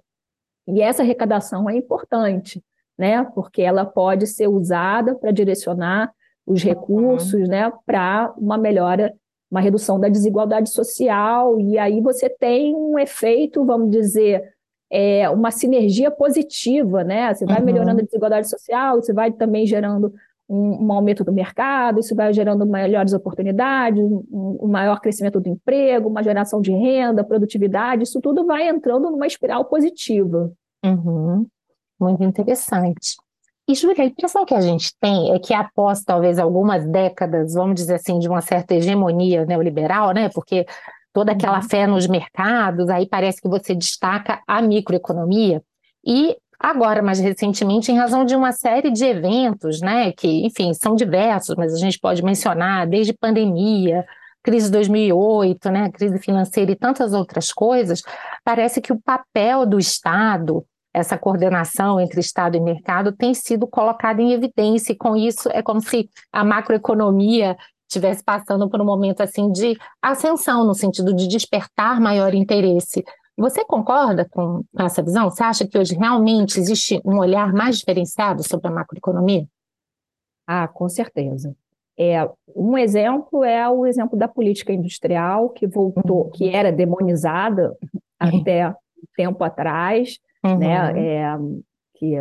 [0.66, 2.62] e essa arrecadação é importante,
[2.98, 3.24] né?
[3.34, 6.12] Porque ela pode ser usada para direcionar
[6.46, 6.68] os uhum.
[6.68, 7.72] recursos, né?
[7.86, 9.14] Para uma melhora
[9.50, 14.42] uma redução da desigualdade social, e aí você tem um efeito, vamos dizer,
[14.90, 17.32] é, uma sinergia positiva, né?
[17.34, 17.64] Você vai uhum.
[17.64, 20.12] melhorando a desigualdade social, você vai também gerando
[20.48, 25.48] um, um, aumento do mercado, isso vai gerando melhores oportunidades, um, um, maior crescimento do
[25.48, 30.50] emprego, uma geração de renda, produtividade, isso tudo vai entrando numa espiral positiva.
[30.84, 31.46] Uhum.
[32.00, 33.16] Muito interessante.
[33.68, 37.74] E, Júlia, a impressão que a gente tem é que após talvez algumas décadas, vamos
[37.74, 40.30] dizer assim, de uma certa hegemonia neoliberal, né?
[40.30, 40.64] Porque
[41.12, 41.68] toda aquela uhum.
[41.68, 45.62] fé nos mercados, aí parece que você destaca a microeconomia.
[46.02, 50.12] E agora, mais recentemente, em razão de uma série de eventos, né?
[50.12, 54.02] Que, enfim, são diversos, mas a gente pode mencionar desde pandemia,
[54.42, 58.02] crise de 2008, né, crise financeira e tantas outras coisas,
[58.42, 60.64] parece que o papel do Estado
[60.98, 65.62] essa coordenação entre Estado e mercado tem sido colocada em evidência, e com isso é
[65.62, 67.56] como se a macroeconomia
[67.88, 73.02] estivesse passando por um momento assim de ascensão, no sentido de despertar maior interesse.
[73.36, 75.30] Você concorda com essa visão?
[75.30, 79.46] Você acha que hoje realmente existe um olhar mais diferenciado sobre a macroeconomia?
[80.46, 81.54] Ah, com certeza.
[81.96, 87.76] É, um exemplo é o exemplo da política industrial, que voltou, que era demonizada
[88.22, 88.40] uhum.
[88.40, 88.74] até
[89.16, 90.58] tempo atrás, uhum.
[90.58, 91.16] né?
[91.16, 91.38] É,
[91.94, 92.14] que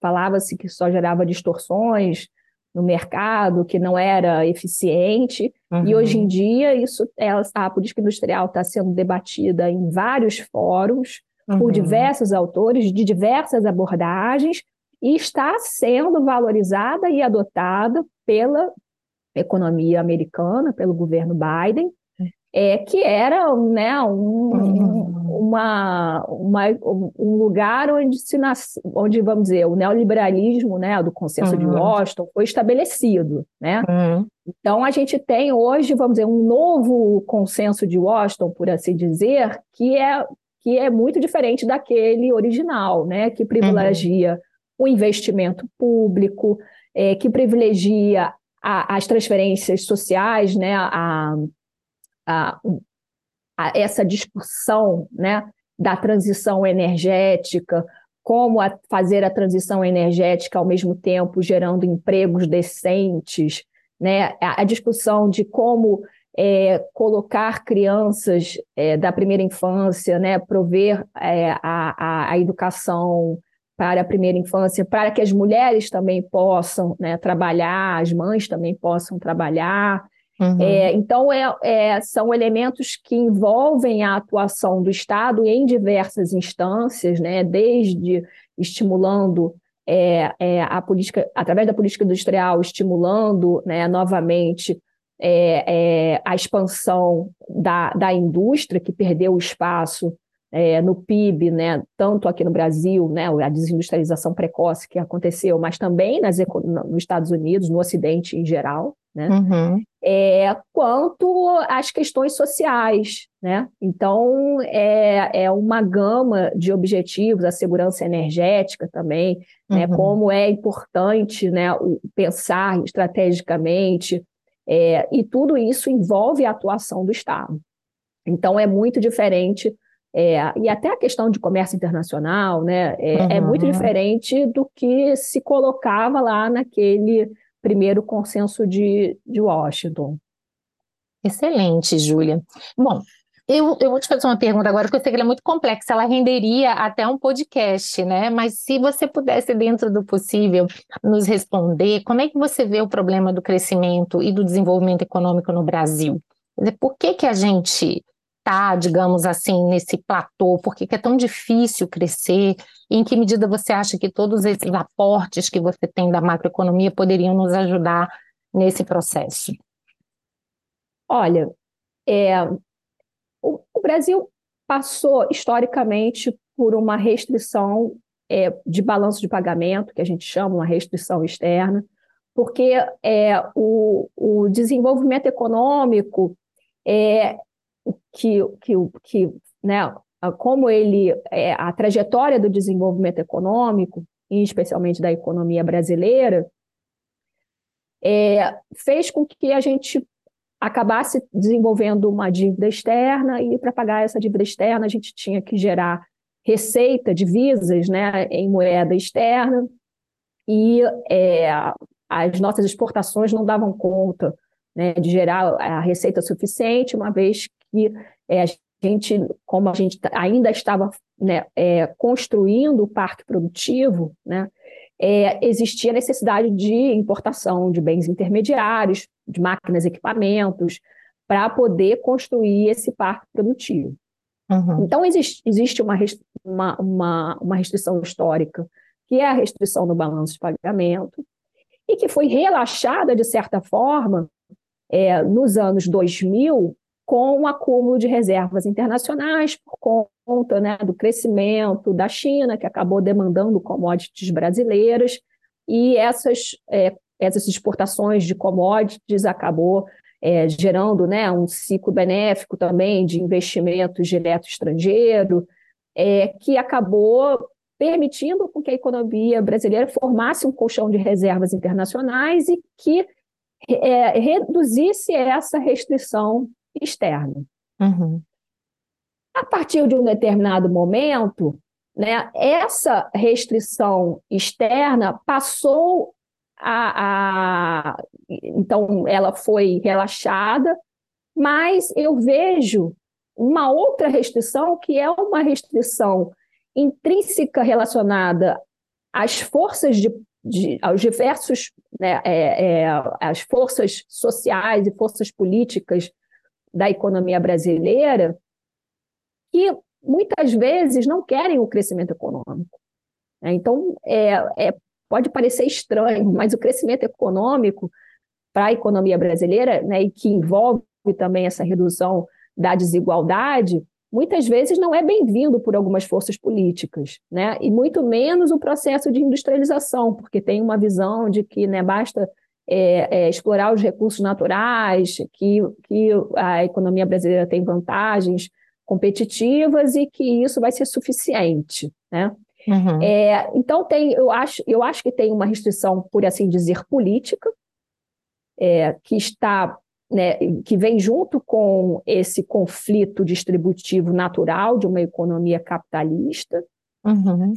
[0.00, 2.28] falava-se que só gerava distorções
[2.74, 5.86] no mercado, que não era eficiente, uhum.
[5.86, 6.26] e hoje em uhum.
[6.28, 7.08] dia isso
[7.54, 11.58] a política industrial está sendo debatida em vários fóruns uhum.
[11.58, 14.62] por diversos autores de diversas abordagens
[15.02, 18.72] e está sendo valorizada e adotada pela
[19.34, 21.90] economia americana, pelo governo Biden,
[22.58, 25.46] é, que era né, um, uhum.
[25.46, 26.64] uma, uma,
[27.16, 31.58] um lugar onde se nasce, onde vamos dizer o neoliberalismo né, do consenso uhum.
[31.58, 33.84] de Washington foi estabelecido, né?
[33.88, 34.26] Uhum.
[34.44, 39.60] Então a gente tem hoje vamos dizer um novo consenso de Washington, por assim dizer,
[39.74, 40.26] que é
[40.60, 43.30] que é muito diferente daquele original, né?
[43.30, 44.32] Que privilegia
[44.76, 44.86] uhum.
[44.86, 46.58] o investimento público,
[46.92, 50.74] é, que privilegia a, as transferências sociais, né?
[50.74, 51.36] A,
[52.28, 52.60] a,
[53.56, 55.42] a essa discussão né,
[55.78, 57.84] da transição energética,
[58.22, 63.64] como a, fazer a transição energética ao mesmo tempo gerando empregos decentes,
[63.98, 66.02] né, a, a discussão de como
[66.36, 73.38] é, colocar crianças é, da primeira infância, né, prover é, a, a, educação
[73.76, 78.74] para a primeira infância, para que as mulheres também possam né, trabalhar, as mães também
[78.74, 80.04] possam trabalhar.
[80.40, 80.60] Uhum.
[80.60, 87.18] É, então, é, é, são elementos que envolvem a atuação do Estado em diversas instâncias,
[87.18, 88.22] né, desde
[88.56, 89.54] estimulando
[89.86, 94.80] é, é, a política, através da política industrial, estimulando né, novamente
[95.20, 95.64] é,
[96.14, 100.14] é, a expansão da, da indústria, que perdeu o espaço
[100.82, 106.22] no PIB, né, tanto aqui no Brasil, né, a desindustrialização precoce que aconteceu, mas também
[106.22, 109.82] nas, nos Estados Unidos, no Ocidente em geral, né, uhum.
[110.02, 113.26] é, quanto às questões sociais.
[113.42, 113.68] Né?
[113.80, 119.38] Então, é, é uma gama de objetivos, a segurança energética também,
[119.68, 119.90] né, uhum.
[119.90, 121.68] né, como é importante né,
[122.14, 124.22] pensar estrategicamente,
[124.68, 127.58] é, e tudo isso envolve a atuação do Estado.
[128.26, 129.74] Então, é muito diferente,
[130.14, 133.30] é, e até a questão de comércio internacional né, é, uhum.
[133.30, 137.30] é, muito diferente do que se colocava lá naquele
[137.68, 140.16] primeiro consenso de, de Washington.
[141.22, 142.40] Excelente, Júlia.
[142.76, 143.02] Bom,
[143.46, 145.42] eu, eu vou te fazer uma pergunta agora, porque eu sei que ela é muito
[145.42, 148.30] complexa, ela renderia até um podcast, né?
[148.30, 150.66] Mas se você pudesse, dentro do possível,
[151.04, 155.52] nos responder, como é que você vê o problema do crescimento e do desenvolvimento econômico
[155.52, 156.22] no Brasil?
[156.80, 158.02] Por que, que a gente
[158.48, 160.58] está, digamos assim, nesse platô?
[160.58, 162.56] Por que, que é tão difícil crescer?
[162.90, 166.90] E em que medida você acha que todos esses aportes que você tem da macroeconomia
[166.90, 168.08] poderiam nos ajudar
[168.52, 169.52] nesse processo?
[171.06, 171.50] Olha,
[172.06, 172.42] é,
[173.42, 174.30] o, o Brasil
[174.66, 177.96] passou historicamente por uma restrição
[178.30, 181.84] é, de balanço de pagamento, que a gente chama uma restrição externa,
[182.34, 182.72] porque
[183.02, 186.36] é, o, o desenvolvimento econômico
[186.86, 187.36] é,
[188.12, 189.32] que, que, que
[189.62, 189.94] né,
[190.36, 196.46] como ele é, a trajetória do desenvolvimento econômico, e especialmente da economia brasileira,
[198.02, 200.06] é, fez com que a gente
[200.60, 205.56] acabasse desenvolvendo uma dívida externa e para pagar essa dívida externa a gente tinha que
[205.56, 206.04] gerar
[206.44, 209.68] receita, divisas, né, em moeda externa
[210.48, 211.50] e é,
[212.08, 214.34] as nossas exportações não davam conta
[214.74, 217.92] né, de gerar a receita suficiente, uma vez que
[218.28, 218.46] é, a
[218.82, 220.90] gente, como a gente ainda estava
[221.20, 224.48] né, é, construindo o parque produtivo, né,
[225.00, 230.80] é, existia necessidade de importação de bens intermediários, de máquinas e equipamentos,
[231.26, 233.94] para poder construir esse parque produtivo.
[234.50, 234.84] Uhum.
[234.84, 235.96] Então, existe, existe uma,
[236.42, 238.66] uma, uma, uma restrição histórica,
[239.06, 241.24] que é a restrição no balanço de pagamento,
[241.86, 244.28] e que foi relaxada, de certa forma,
[244.90, 246.76] é, nos anos 2000,
[247.08, 253.00] com o acúmulo de reservas internacionais por conta né, do crescimento da China, que acabou
[253.00, 255.18] demandando commodities brasileiras,
[255.66, 259.86] e essas, é, essas exportações de commodities acabou
[260.20, 265.48] é, gerando né, um ciclo benéfico também de investimentos direto estrangeiro,
[265.96, 267.38] é, que acabou
[267.78, 273.06] permitindo que a economia brasileira formasse um colchão de reservas internacionais e que
[273.66, 276.50] é, reduzisse essa restrição
[276.82, 277.46] externo.
[277.80, 278.22] Uhum.
[279.34, 281.58] A partir de um determinado momento,
[281.96, 286.14] né, essa restrição externa passou
[286.58, 290.76] a, a, Então, ela foi relaxada,
[291.36, 292.94] mas eu vejo
[293.36, 296.32] uma outra restrição que é uma restrição
[296.74, 298.60] intrínseca relacionada
[299.12, 300.12] às forças de,
[300.44, 302.88] de aos diversos né, é, é,
[303.20, 306.10] as forças sociais e forças políticas
[306.72, 308.38] da economia brasileira
[309.50, 312.78] que muitas vezes não querem o crescimento econômico.
[313.42, 313.52] Né?
[313.52, 314.74] Então, é, é,
[315.08, 317.90] pode parecer estranho, mas o crescimento econômico
[318.52, 320.82] para a economia brasileira, né, e que envolve
[321.16, 327.56] também essa redução da desigualdade, muitas vezes não é bem-vindo por algumas forças políticas, né?
[327.60, 332.28] E muito menos o processo de industrialização, porque tem uma visão de que né, basta
[332.68, 338.50] é, é, explorar os recursos naturais, que, que a economia brasileira tem vantagens
[338.84, 342.34] competitivas e que isso vai ser suficiente, né?
[342.66, 343.02] Uhum.
[343.02, 347.50] É, então tem, eu acho, eu acho que tem uma restrição, por assim dizer, política,
[348.60, 349.78] é, que está,
[350.10, 356.62] né, que vem junto com esse conflito distributivo natural de uma economia capitalista.
[357.04, 357.54] Uhum.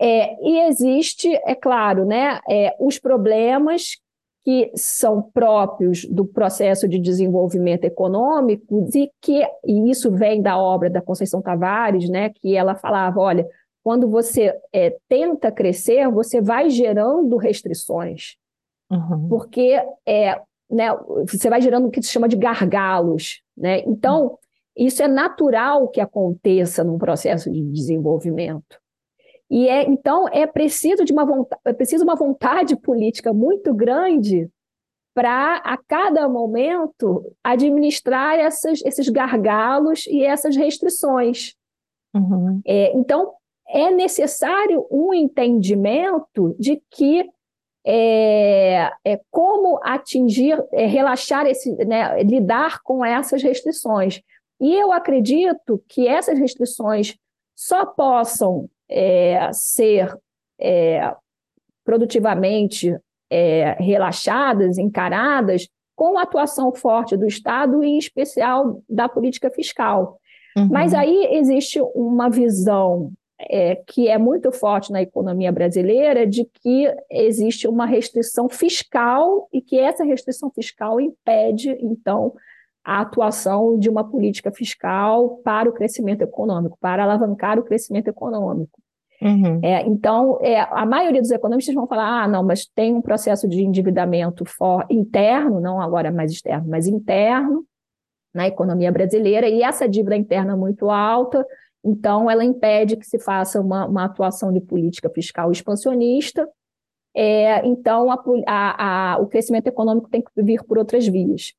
[0.00, 3.98] É, e existe, é claro, né, é, os problemas
[4.44, 10.90] que são próprios do processo de desenvolvimento econômico e que e isso vem da obra
[10.90, 13.46] da Conceição Tavares, né, que ela falava, olha,
[13.84, 18.36] quando você é, tenta crescer, você vai gerando restrições,
[18.90, 19.28] uhum.
[19.28, 20.88] porque é, né,
[21.26, 23.80] você vai gerando o que se chama de gargalos, né?
[23.86, 24.38] Então
[24.76, 28.81] isso é natural que aconteça num processo de desenvolvimento.
[29.52, 34.48] E é, então é preciso de uma vontade, é preciso uma vontade política muito grande
[35.14, 41.54] para a cada momento administrar essas, esses gargalos e essas restrições.
[42.14, 42.62] Uhum.
[42.64, 43.34] É, então
[43.68, 47.28] é necessário um entendimento de que
[47.84, 54.22] é, é como atingir, é, relaxar esse, né, lidar com essas restrições.
[54.58, 57.18] E eu acredito que essas restrições
[57.54, 60.14] só possam é, ser
[60.60, 61.14] é,
[61.84, 62.94] produtivamente
[63.30, 65.66] é, relaxadas, encaradas,
[65.96, 70.18] com a atuação forte do Estado e, em especial, da política fiscal.
[70.56, 70.68] Uhum.
[70.70, 76.92] Mas aí existe uma visão é, que é muito forte na economia brasileira de que
[77.10, 82.34] existe uma restrição fiscal e que essa restrição fiscal impede, então,
[82.84, 88.80] a atuação de uma política fiscal para o crescimento econômico, para alavancar o crescimento econômico.
[89.20, 89.60] Uhum.
[89.62, 93.48] É, então, é, a maioria dos economistas vão falar: ah, não, mas tem um processo
[93.48, 97.64] de endividamento for, interno, não agora mais externo, mas interno,
[98.34, 101.46] na economia brasileira, e essa dívida interna muito alta,
[101.84, 106.48] então ela impede que se faça uma, uma atuação de política fiscal expansionista.
[107.14, 111.52] É, então, a, a, a, o crescimento econômico tem que vir por outras vias.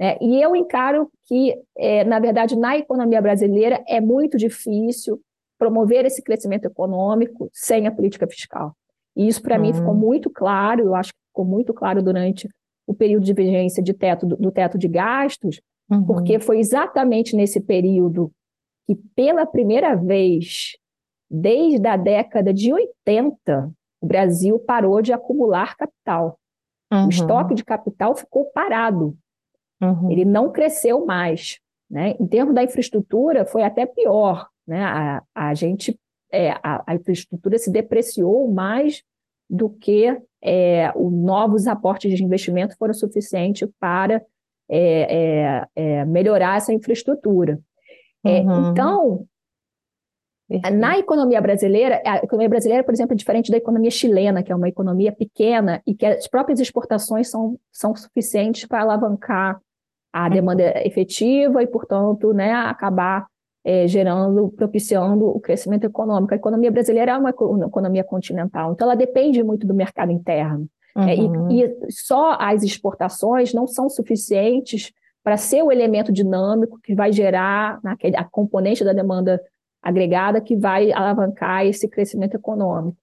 [0.00, 5.20] É, e eu encaro que, é, na verdade, na economia brasileira é muito difícil
[5.58, 8.74] promover esse crescimento econômico sem a política fiscal.
[9.14, 9.62] E isso, para uhum.
[9.62, 12.48] mim, ficou muito claro, eu acho que ficou muito claro durante
[12.86, 16.02] o período de vigência de teto, do, do teto de gastos, uhum.
[16.02, 18.32] porque foi exatamente nesse período
[18.86, 20.78] que, pela primeira vez,
[21.30, 23.70] desde a década de 80,
[24.00, 26.38] o Brasil parou de acumular capital.
[26.90, 27.06] Uhum.
[27.06, 29.14] O estoque de capital ficou parado.
[29.80, 30.10] Uhum.
[30.10, 31.58] Ele não cresceu mais.
[31.90, 32.14] Né?
[32.20, 34.48] Em termos da infraestrutura, foi até pior.
[34.66, 34.82] Né?
[34.82, 35.98] A, a gente,
[36.30, 39.02] é, a, a, infraestrutura se depreciou mais
[39.48, 44.22] do que é, os novos aportes de investimento foram suficientes para
[44.68, 47.58] é, é, é melhorar essa infraestrutura.
[48.24, 48.70] É, uhum.
[48.70, 49.26] Então,
[50.72, 54.54] na economia brasileira, a economia brasileira, por exemplo, é diferente da economia chilena, que é
[54.54, 59.60] uma economia pequena e que as próprias exportações são, são suficientes para alavancar
[60.12, 63.26] a demanda efetiva e, portanto, né, acabar
[63.64, 66.32] é, gerando, propiciando o crescimento econômico.
[66.32, 70.66] A economia brasileira é uma economia continental, então ela depende muito do mercado interno.
[70.96, 71.08] Uhum.
[71.08, 71.50] É, e, uhum.
[71.50, 74.92] e, só as exportações não são suficientes
[75.22, 79.40] para ser o elemento dinâmico que vai gerar naquele, a componente da demanda
[79.82, 82.96] agregada que vai alavancar esse crescimento econômico.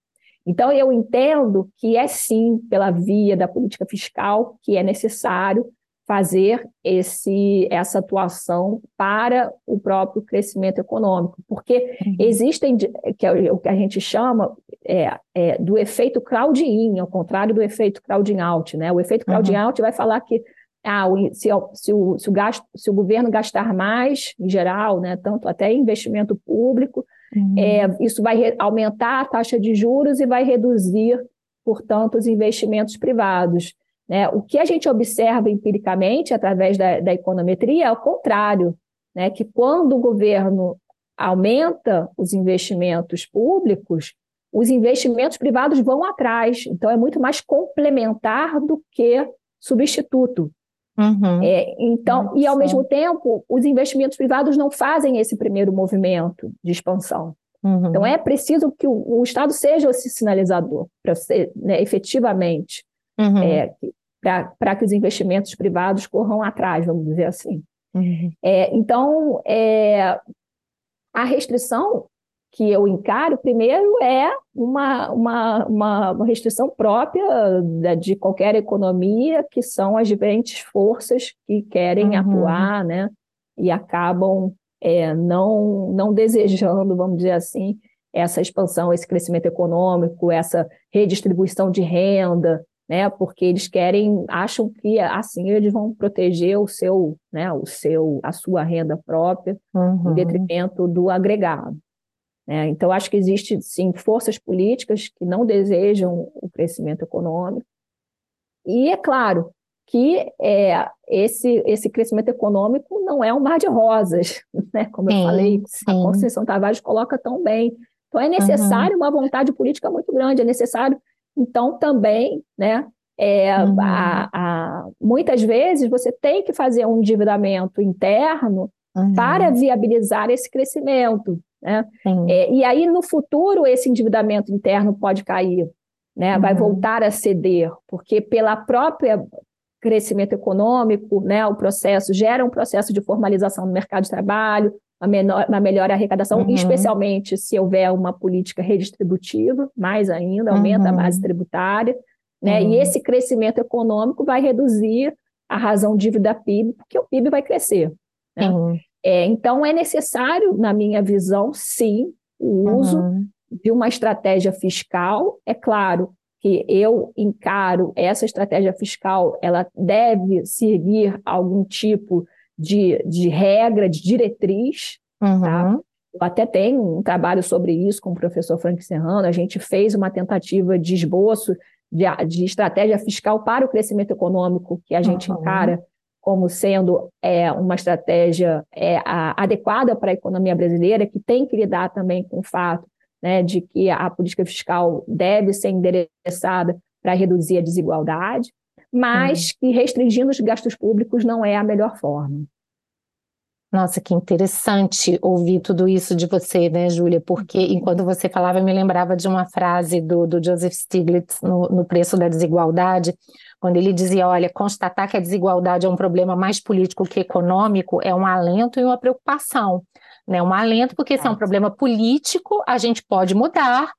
[0.46, 5.66] Então, eu entendo que é sim pela via da política fiscal que é necessário
[6.08, 12.16] fazer esse, essa atuação para o próprio crescimento econômico, porque uhum.
[12.18, 14.56] existem, que é o que a gente chama
[14.86, 18.78] é, é, do efeito crowd-in, ao contrário do efeito crowding-out.
[18.78, 18.90] Né?
[18.90, 19.86] O efeito crowding-out uhum.
[19.86, 20.42] vai falar que
[20.82, 25.18] ah, se, se, o, se, o gasto, se o governo gastar mais, em geral, né,
[25.18, 27.06] tanto até investimento público,
[27.36, 27.56] uhum.
[27.58, 31.20] é, isso vai aumentar a taxa de juros e vai reduzir,
[31.66, 33.76] portanto, os investimentos privados.
[34.08, 34.28] Né?
[34.30, 38.78] O que a gente observa empiricamente através da, da econometria é o contrário,
[39.14, 39.30] né?
[39.30, 40.78] que quando o governo
[41.18, 44.14] aumenta os investimentos públicos,
[44.54, 46.66] os investimentos privados vão atrás.
[46.68, 49.28] Então, é muito mais complementar do que
[49.60, 50.52] substituto.
[50.98, 51.44] Uhum.
[51.44, 52.40] É, então, Nossa.
[52.40, 57.36] e ao mesmo tempo, os investimentos privados não fazem esse primeiro movimento de expansão.
[57.64, 57.88] Uhum.
[57.88, 62.84] Então, é preciso que o, o Estado seja esse sinalizador, para ser né, efetivamente.
[63.20, 63.40] Uhum.
[63.40, 63.74] É,
[64.22, 67.64] para que os investimentos privados corram atrás, vamos dizer assim.
[67.94, 68.32] Uhum.
[68.44, 70.20] É, então, é,
[71.14, 72.06] a restrição
[72.52, 75.66] que eu encaro, primeiro, é uma, uma,
[76.14, 77.62] uma, restrição própria
[78.00, 82.18] de qualquer economia, que são as diferentes forças que querem uhum.
[82.18, 83.10] atuar, né?
[83.58, 87.78] E acabam é, não, não desejando, vamos dizer assim,
[88.14, 93.10] essa expansão, esse crescimento econômico, essa redistribuição de renda, né?
[93.10, 97.52] Porque eles querem, acham que assim eles vão proteger o seu, né?
[97.52, 100.12] O seu, a sua renda própria, uhum.
[100.12, 101.78] em detrimento do agregado.
[102.48, 102.68] Né?
[102.70, 107.66] Então, acho que existe sim forças políticas que não desejam o crescimento econômico
[108.68, 109.52] e é claro
[109.88, 114.86] que é, esse, esse crescimento econômico não é um mar de rosas, né?
[114.92, 115.86] como sim, eu falei, sim.
[115.88, 117.74] a Constituição Tavares coloca tão bem.
[118.10, 119.04] Então é necessário uhum.
[119.04, 121.02] uma vontade política muito grande, é necessário,
[121.38, 122.86] então, também, né?
[123.20, 123.76] É, uhum.
[123.82, 129.14] a, a, muitas vezes você tem que fazer um endividamento interno uhum.
[129.14, 131.40] para viabilizar esse crescimento.
[131.62, 131.84] Né?
[132.30, 135.68] É, e aí, no futuro, esse endividamento interno pode cair,
[136.16, 136.38] né?
[136.38, 136.60] vai uhum.
[136.60, 139.20] voltar a ceder, porque pela própria
[139.80, 145.08] crescimento econômico, né, o processo gera um processo de formalização no mercado de trabalho, uma,
[145.08, 146.50] menor, uma melhor arrecadação, uhum.
[146.50, 151.00] especialmente se houver uma política redistributiva, mais ainda, aumenta uhum.
[151.00, 151.96] a base tributária,
[152.42, 152.62] né?
[152.62, 152.74] Uhum.
[152.74, 155.14] E esse crescimento econômico vai reduzir
[155.50, 157.92] a razão dívida PIB, porque o PIB vai crescer.
[158.36, 158.52] Né?
[159.04, 163.28] É, então, é necessário, na minha visão, sim, o uso uhum.
[163.64, 165.40] de uma estratégia fiscal.
[165.46, 172.28] É claro que eu encaro essa estratégia fiscal, ela deve seguir algum tipo
[172.58, 175.00] de, de regra, de diretriz.
[175.22, 175.42] Uhum.
[175.42, 175.80] Tá?
[176.14, 179.28] Eu até tenho um trabalho sobre isso com o professor Frank Serrano.
[179.28, 181.56] A gente fez uma tentativa de esboço
[181.92, 185.40] de, de estratégia fiscal para o crescimento econômico, que a gente uhum.
[185.40, 185.84] encara
[186.20, 191.56] como sendo é, uma estratégia é, a, adequada para a economia brasileira, que tem que
[191.56, 192.86] lidar também com o fato
[193.22, 198.52] né, de que a política fiscal deve ser endereçada para reduzir a desigualdade,
[198.94, 199.56] mas uhum.
[199.60, 202.46] que restringindo os gastos públicos não é a melhor forma.
[203.70, 207.20] Nossa, que interessante ouvir tudo isso de você, né, Júlia?
[207.20, 211.68] Porque enquanto você falava, eu me lembrava de uma frase do, do Joseph Stiglitz no,
[211.68, 213.14] no Preço da Desigualdade,
[213.60, 218.00] quando ele dizia: olha, constatar que a desigualdade é um problema mais político que econômico
[218.02, 219.84] é um alento e uma preocupação.
[220.26, 220.42] Né?
[220.42, 223.92] Um alento, porque se é um problema político, a gente pode mudar,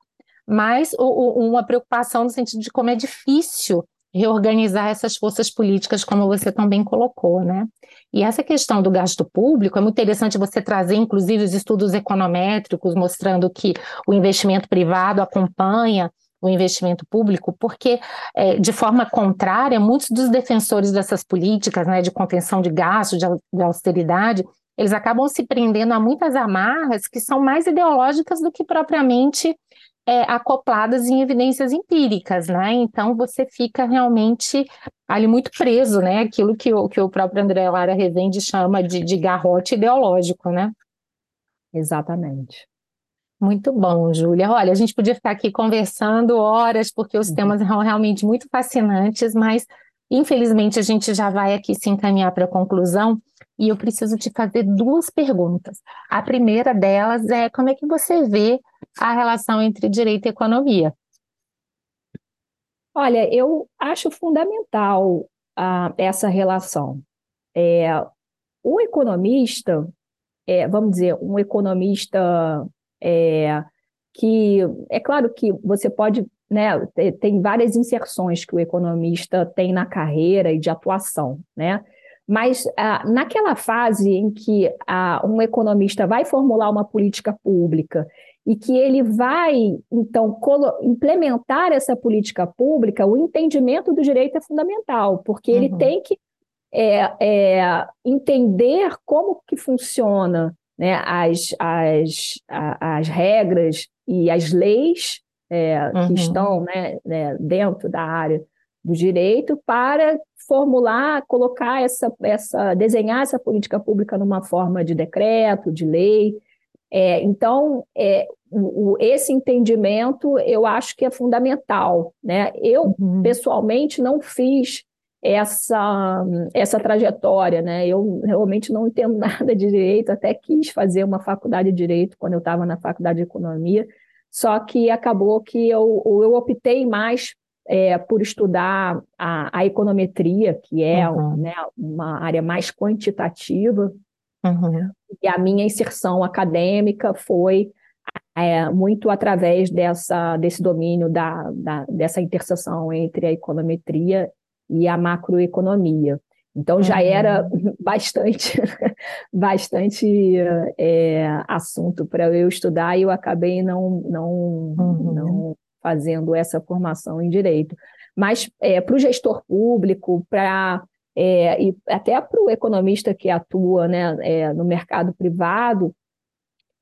[0.46, 3.84] mas uma preocupação no sentido de como é difícil
[4.14, 7.66] reorganizar essas forças políticas, como você também colocou, né?
[8.12, 12.94] E essa questão do gasto público é muito interessante você trazer, inclusive, os estudos econométricos
[12.94, 13.74] mostrando que
[14.06, 18.00] o investimento privado acompanha o investimento público, porque,
[18.34, 23.26] é, de forma contrária, muitos dos defensores dessas políticas né, de contenção de gastos, de,
[23.52, 24.44] de austeridade,
[24.76, 29.56] eles acabam se prendendo a muitas amarras que são mais ideológicas do que propriamente
[30.08, 32.72] é, acopladas em evidências empíricas, né?
[32.72, 34.64] Então você fica realmente
[35.06, 36.20] ali muito preso, né?
[36.20, 40.72] Aquilo que o, que o próprio André Lara Rezende chama de, de garrote ideológico, né?
[41.74, 42.66] Exatamente.
[43.38, 44.50] Muito bom, Júlia.
[44.50, 47.34] Olha, a gente podia ficar aqui conversando horas, porque os uhum.
[47.34, 49.66] temas são realmente muito fascinantes, mas
[50.10, 53.20] infelizmente a gente já vai aqui se encaminhar para a conclusão
[53.58, 55.82] e eu preciso te fazer duas perguntas.
[56.08, 58.58] A primeira delas é como é que você vê
[58.98, 60.94] a relação entre direito e economia?
[62.94, 67.00] Olha, eu acho fundamental uh, essa relação.
[67.54, 67.88] É,
[68.62, 69.88] o economista,
[70.46, 72.66] é, vamos dizer, um economista
[73.00, 73.64] é,
[74.12, 74.60] que
[74.90, 76.72] é claro que você pode, né,
[77.20, 81.84] tem várias inserções que o economista tem na carreira e de atuação, né?
[82.26, 88.06] Mas ah, naquela fase em que ah, um economista vai formular uma política pública
[88.48, 90.40] e que ele vai, então,
[90.80, 95.76] implementar essa política pública, o entendimento do direito é fundamental, porque ele uhum.
[95.76, 96.18] tem que
[96.72, 105.20] é, é, entender como que funciona né, as, as, as regras e as leis
[105.50, 106.08] é, uhum.
[106.08, 108.42] que estão né, né, dentro da área
[108.82, 115.70] do direito para formular, colocar essa, essa, desenhar essa política pública numa forma de decreto,
[115.70, 116.34] de lei.
[116.90, 122.14] É, então, é, o, esse entendimento eu acho que é fundamental.
[122.22, 122.52] Né?
[122.56, 123.22] Eu, uhum.
[123.22, 124.84] pessoalmente, não fiz
[125.22, 126.24] essa,
[126.54, 127.60] essa trajetória.
[127.60, 127.86] Né?
[127.86, 132.34] Eu realmente não entendo nada de direito, até quis fazer uma faculdade de direito quando
[132.34, 133.86] eu estava na faculdade de economia,
[134.30, 137.34] só que acabou que eu, eu optei mais
[137.66, 141.36] é, por estudar a, a, econometria, que é uhum.
[141.36, 143.92] né, uma área mais quantitativa,
[144.44, 144.90] uhum.
[145.22, 147.70] e a minha inserção acadêmica foi
[148.36, 154.30] é, muito através dessa, desse domínio da, da, dessa interseção entre a econometria
[154.70, 156.20] e a macroeconomia.
[156.54, 157.06] Então já uhum.
[157.06, 157.48] era
[157.80, 158.60] bastante,
[159.32, 160.36] bastante
[160.76, 165.12] é, assunto para eu estudar e eu acabei não, não, uhum.
[165.14, 167.76] não fazendo essa formação em direito.
[168.16, 170.82] Mas é, para o gestor público, para
[171.16, 175.94] é, e até para o economista que atua né, é, no mercado privado,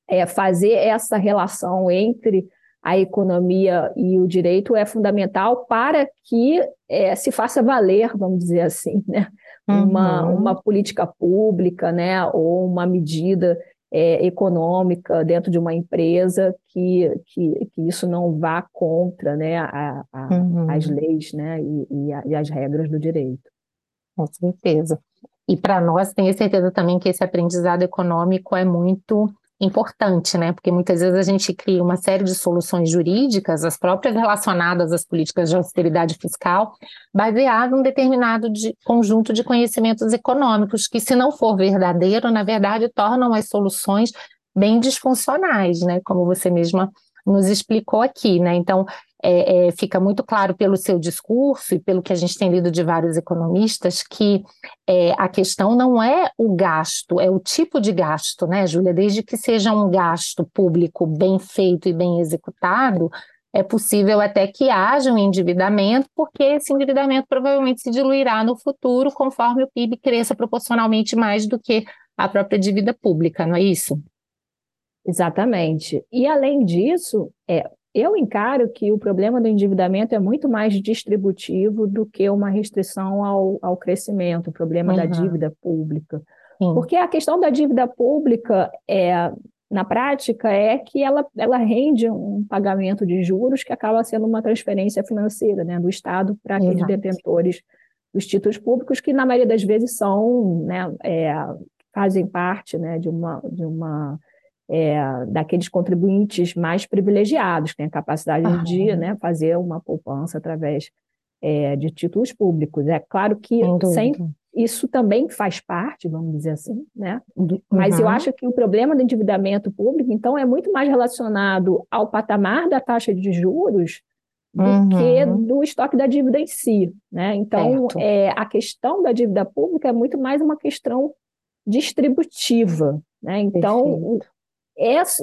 [0.09, 2.47] é, fazer essa relação entre
[2.83, 8.61] a economia e o direito é fundamental para que é, se faça valer, vamos dizer
[8.61, 9.27] assim, né?
[9.69, 10.37] uma, uhum.
[10.37, 12.25] uma política pública né?
[12.27, 13.59] ou uma medida
[13.91, 19.59] é, econômica dentro de uma empresa que, que, que isso não vá contra né?
[19.59, 20.71] A, a, uhum.
[20.71, 21.61] as leis né?
[21.61, 23.51] E, e, a, e as regras do direito.
[24.17, 24.99] Com certeza.
[25.49, 30.53] E para nós, tenho certeza também que esse aprendizado econômico é muito importante, né?
[30.53, 35.05] Porque muitas vezes a gente cria uma série de soluções jurídicas, as próprias relacionadas às
[35.05, 36.73] políticas de austeridade fiscal,
[37.15, 42.43] baseado em um determinado de, conjunto de conhecimentos econômicos, que, se não for verdadeiro, na
[42.43, 44.11] verdade, tornam as soluções
[44.55, 46.01] bem disfuncionais, né?
[46.05, 46.91] Como você mesma
[47.25, 48.55] nos explicou aqui, né?
[48.55, 48.85] Então,
[49.29, 52.71] é, é, fica muito claro pelo seu discurso e pelo que a gente tem lido
[52.71, 54.45] de vários economistas que
[54.89, 58.95] é, a questão não é o gasto, é o tipo de gasto, né, Júlia?
[58.95, 63.11] Desde que seja um gasto público bem feito e bem executado,
[63.53, 69.11] é possível até que haja um endividamento, porque esse endividamento provavelmente se diluirá no futuro
[69.11, 71.85] conforme o PIB cresça proporcionalmente mais do que
[72.17, 74.01] a própria dívida pública, não é isso?
[75.05, 76.05] Exatamente.
[76.13, 81.87] E além disso, é, eu encaro que o problema do endividamento é muito mais distributivo
[81.87, 84.99] do que uma restrição ao, ao crescimento, o problema uhum.
[84.99, 86.19] da dívida pública.
[86.59, 86.75] Sim.
[86.75, 89.33] Porque a questão da dívida pública é,
[89.71, 94.43] na prática é que ela, ela rende um pagamento de juros que acaba sendo uma
[94.43, 96.93] transferência financeira né, do Estado para aqueles Exato.
[96.93, 97.63] detentores
[98.13, 101.35] dos títulos públicos, que na maioria das vezes são, né, é,
[101.95, 104.19] fazem parte né, de uma, de uma
[104.69, 108.63] é, daqueles contribuintes mais privilegiados, que têm a capacidade uhum.
[108.65, 110.91] de né, fazer uma poupança através
[111.41, 112.87] é, de títulos públicos.
[112.87, 113.61] É claro que
[113.93, 114.15] sem,
[114.55, 117.21] isso também faz parte, vamos dizer assim, né?
[117.37, 117.61] Uhum.
[117.71, 122.09] Mas eu acho que o problema do endividamento público, então, é muito mais relacionado ao
[122.09, 124.01] patamar da taxa de juros
[124.55, 124.89] do uhum.
[124.89, 127.35] que do estoque da dívida em si, né?
[127.35, 131.13] Então, é, a questão da dívida pública é muito mais uma questão
[131.67, 133.41] distributiva, né?
[133.41, 134.19] Então,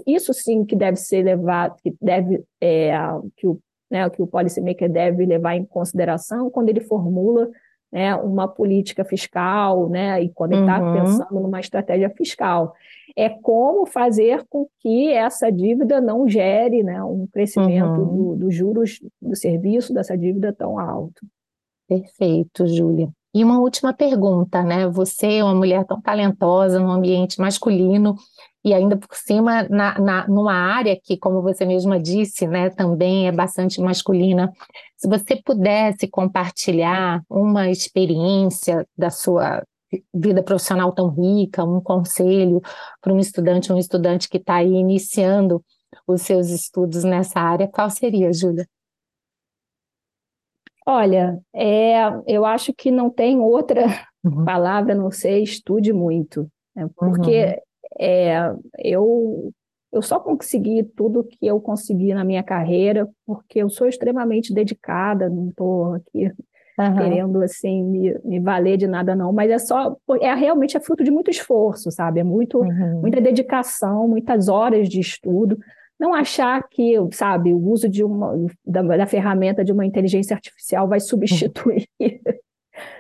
[0.08, 2.94] isso sim que deve ser levado, que deve é,
[3.38, 3.60] que o
[3.94, 7.48] né, que o policymaker deve levar em consideração quando ele formula
[7.92, 10.94] né, uma política fiscal, né, e quando ele está uhum.
[10.94, 12.74] pensando numa estratégia fiscal.
[13.16, 18.30] É como fazer com que essa dívida não gere né, um crescimento uhum.
[18.30, 21.24] dos do juros do serviço dessa dívida tão alto.
[21.88, 23.08] Perfeito, Júlia.
[23.34, 24.88] E uma última pergunta, né?
[24.88, 28.16] Você é uma mulher tão talentosa no ambiente masculino
[28.64, 33.28] e ainda por cima na, na, numa área que, como você mesma disse, né, também
[33.28, 34.54] é bastante masculina.
[34.96, 39.64] Se você pudesse compartilhar uma experiência da sua
[40.14, 42.62] vida profissional tão rica, um conselho
[43.02, 45.64] para um estudante, um estudante que está aí iniciando
[46.08, 48.68] os seus estudos nessa área, qual seria, Júlia?
[50.86, 51.96] Olha, é,
[52.28, 53.86] eu acho que não tem outra
[54.24, 54.44] uhum.
[54.44, 56.90] palavra a não ser estude muito, né?
[56.96, 59.52] porque uhum é, eu,
[59.92, 65.30] eu só consegui tudo que eu consegui na minha carreira porque eu sou extremamente dedicada,
[65.30, 66.32] não estou aqui
[66.80, 66.96] uhum.
[66.98, 71.04] querendo assim me, me, valer de nada não, mas é só é realmente é fruto
[71.04, 72.20] de muito esforço, sabe?
[72.20, 73.02] É muito uhum.
[73.02, 75.58] muita dedicação, muitas horas de estudo.
[76.00, 78.36] Não achar que, sabe, o uso de uma
[78.66, 81.88] da, da ferramenta de uma inteligência artificial vai substituir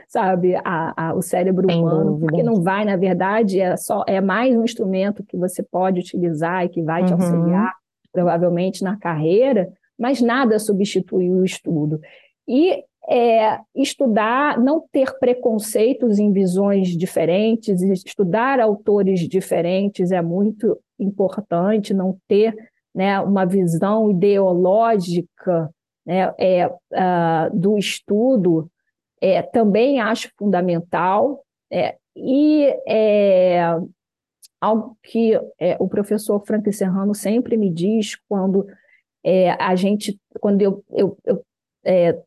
[0.08, 2.28] sabe, a, a, o cérebro Sem humano, dúvida.
[2.28, 6.64] porque não vai, na verdade, é só é mais um instrumento que você pode utilizar
[6.64, 7.20] e que vai te uhum.
[7.20, 7.74] auxiliar,
[8.12, 12.00] provavelmente, na carreira, mas nada substitui o estudo.
[12.48, 21.94] E é, estudar, não ter preconceitos em visões diferentes, estudar autores diferentes é muito importante,
[21.94, 22.56] não ter
[22.94, 25.70] né, uma visão ideológica
[26.06, 28.70] né, é, uh, do estudo
[29.22, 31.44] é, também acho fundamental.
[31.72, 33.62] É, e é,
[34.60, 38.68] algo que é, o professor Frank Serrano sempre me diz quando
[39.24, 41.46] é, a gente, quando eu estou
[41.86, 42.18] é,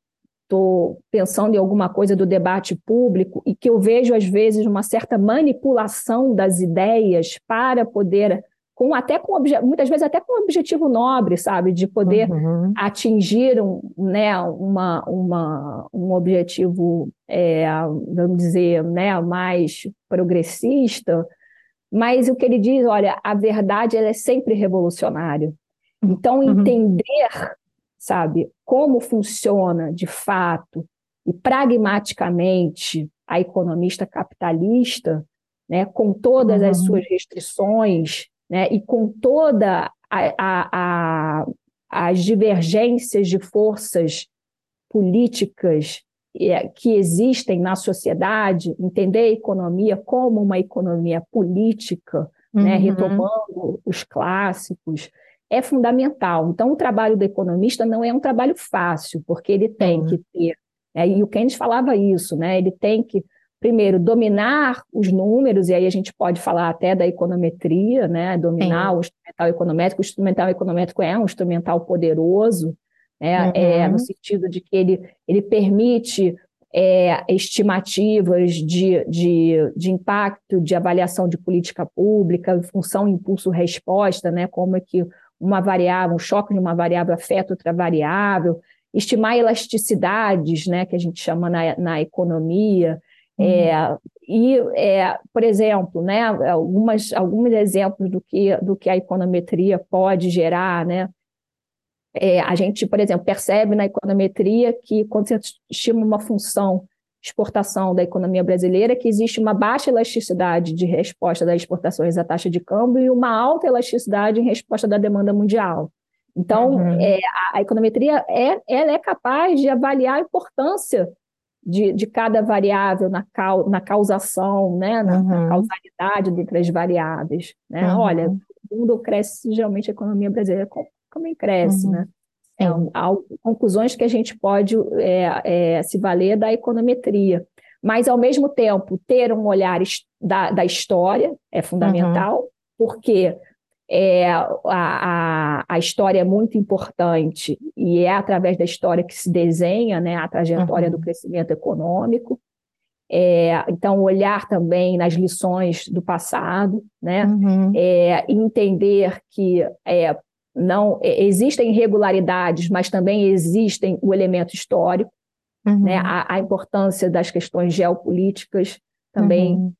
[1.10, 5.18] pensando em alguma coisa do debate público e que eu vejo às vezes uma certa
[5.18, 8.42] manipulação das ideias para poder
[8.76, 12.74] com até com muitas vezes até com um objetivo nobre, sabe, de poder uhum.
[12.76, 17.66] atingir um, né, uma, uma, um objetivo, é,
[18.06, 21.26] vamos dizer, né, mais progressista.
[21.90, 25.54] Mas o que ele diz, olha, a verdade ela é sempre revolucionária.
[26.04, 26.60] Então uhum.
[26.60, 27.56] entender,
[27.98, 30.84] sabe, como funciona de fato
[31.26, 35.24] e pragmaticamente a economista capitalista,
[35.66, 36.68] né, com todas uhum.
[36.68, 38.68] as suas restrições né?
[38.68, 41.46] E com toda a, a, a
[41.88, 44.26] as divergências de forças
[44.90, 46.02] políticas
[46.38, 52.64] é, que existem na sociedade, entender a economia como uma economia política, né, uhum.
[52.64, 55.10] né, retomando os clássicos,
[55.48, 56.50] é fundamental.
[56.50, 60.06] Então, o trabalho do economista não é um trabalho fácil, porque ele tem uhum.
[60.06, 60.58] que ter,
[60.94, 63.24] é, e o Keynes falava isso, né, ele tem que,
[63.60, 68.90] primeiro, dominar os números, e aí a gente pode falar até da econometria, né, dominar
[68.90, 68.96] Sim.
[68.96, 70.02] o instrumental econométrico.
[70.02, 72.76] O instrumental econométrico é um instrumental poderoso,
[73.20, 73.46] né?
[73.46, 73.52] Uhum.
[73.54, 76.36] É, no sentido de que ele, ele permite
[76.74, 84.46] é, estimativas de, de, de impacto, de avaliação de política pública, função impulso-resposta, né?
[84.46, 85.02] como é que
[85.40, 88.60] uma variável, um choque de uma variável afeta outra variável,
[88.92, 93.00] estimar elasticidades, né, que a gente chama na, na economia.
[93.38, 99.78] É, e, é, por exemplo, né, algumas, alguns exemplos do que, do que a econometria
[99.78, 101.08] pode gerar, né,
[102.14, 105.38] é, a gente, por exemplo, percebe na econometria que quando você
[105.70, 106.86] estima uma função
[107.22, 112.48] exportação da economia brasileira, que existe uma baixa elasticidade de resposta das exportações à taxa
[112.48, 115.90] de câmbio e uma alta elasticidade em resposta da demanda mundial.
[116.36, 117.00] Então, uhum.
[117.00, 121.08] é, a, a, econometria é, ela é capaz de avaliar a importância
[121.66, 125.24] de, de cada variável na, cau, na causação, né, na, uhum.
[125.24, 127.54] na causalidade entre as variáveis.
[127.68, 127.92] Né?
[127.92, 128.00] Uhum.
[128.00, 130.68] Olha, o mundo cresce, geralmente a economia brasileira
[131.12, 131.92] também cresce, uhum.
[131.92, 132.08] né?
[132.58, 132.64] É,
[132.94, 137.46] há conclusões que a gente pode é, é, se valer da econometria.
[137.82, 139.78] Mas, ao mesmo tempo, ter um olhar
[140.18, 142.48] da, da história é fundamental, uhum.
[142.78, 143.36] porque
[143.88, 149.30] é, a, a, a, história é muito importante e é através da história que se
[149.30, 150.96] desenha né, a trajetória uhum.
[150.96, 152.40] do crescimento econômico.
[153.08, 157.24] É, então, olhar também nas lições do passado, né?
[157.24, 157.72] Uhum.
[157.76, 160.16] É, entender que é,
[160.52, 165.12] não existem irregularidades, mas também existem o elemento histórico,
[165.64, 165.84] uhum.
[165.84, 165.98] né?
[165.98, 168.80] a, a, importância das questões geopolíticas
[169.12, 169.54] também.
[169.54, 169.72] Uhum.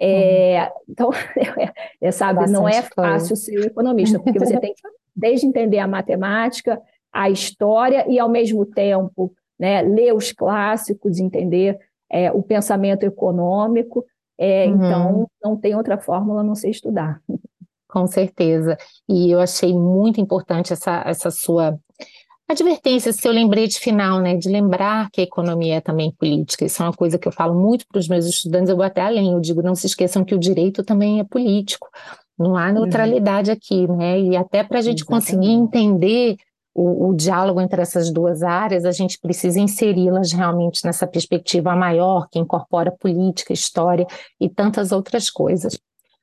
[0.00, 1.10] É, então,
[2.00, 4.82] é, sabe, Bastante não é fácil ser economista, porque você tem que
[5.14, 6.80] desde entender a matemática,
[7.12, 11.78] a história e, ao mesmo tempo, né, ler os clássicos, entender
[12.10, 14.04] é, o pensamento econômico.
[14.36, 14.74] É, uhum.
[14.74, 17.20] Então, não tem outra fórmula a não ser estudar.
[17.88, 18.76] Com certeza.
[19.08, 21.78] E eu achei muito importante essa, essa sua
[22.52, 24.36] advertência, seu lembrete final, né?
[24.36, 26.64] De lembrar que a economia é também política.
[26.64, 29.00] Isso é uma coisa que eu falo muito para os meus estudantes, eu vou até
[29.00, 31.88] além, eu digo, não se esqueçam que o direito também é político.
[32.38, 33.56] Não há neutralidade uhum.
[33.56, 34.20] aqui, né?
[34.20, 35.24] E até para a gente Exatamente.
[35.24, 36.36] conseguir entender
[36.74, 42.28] o, o, diálogo entre essas duas áreas, a gente precisa inseri-las realmente nessa perspectiva maior,
[42.28, 44.06] que incorpora política, história
[44.40, 45.78] e tantas outras coisas.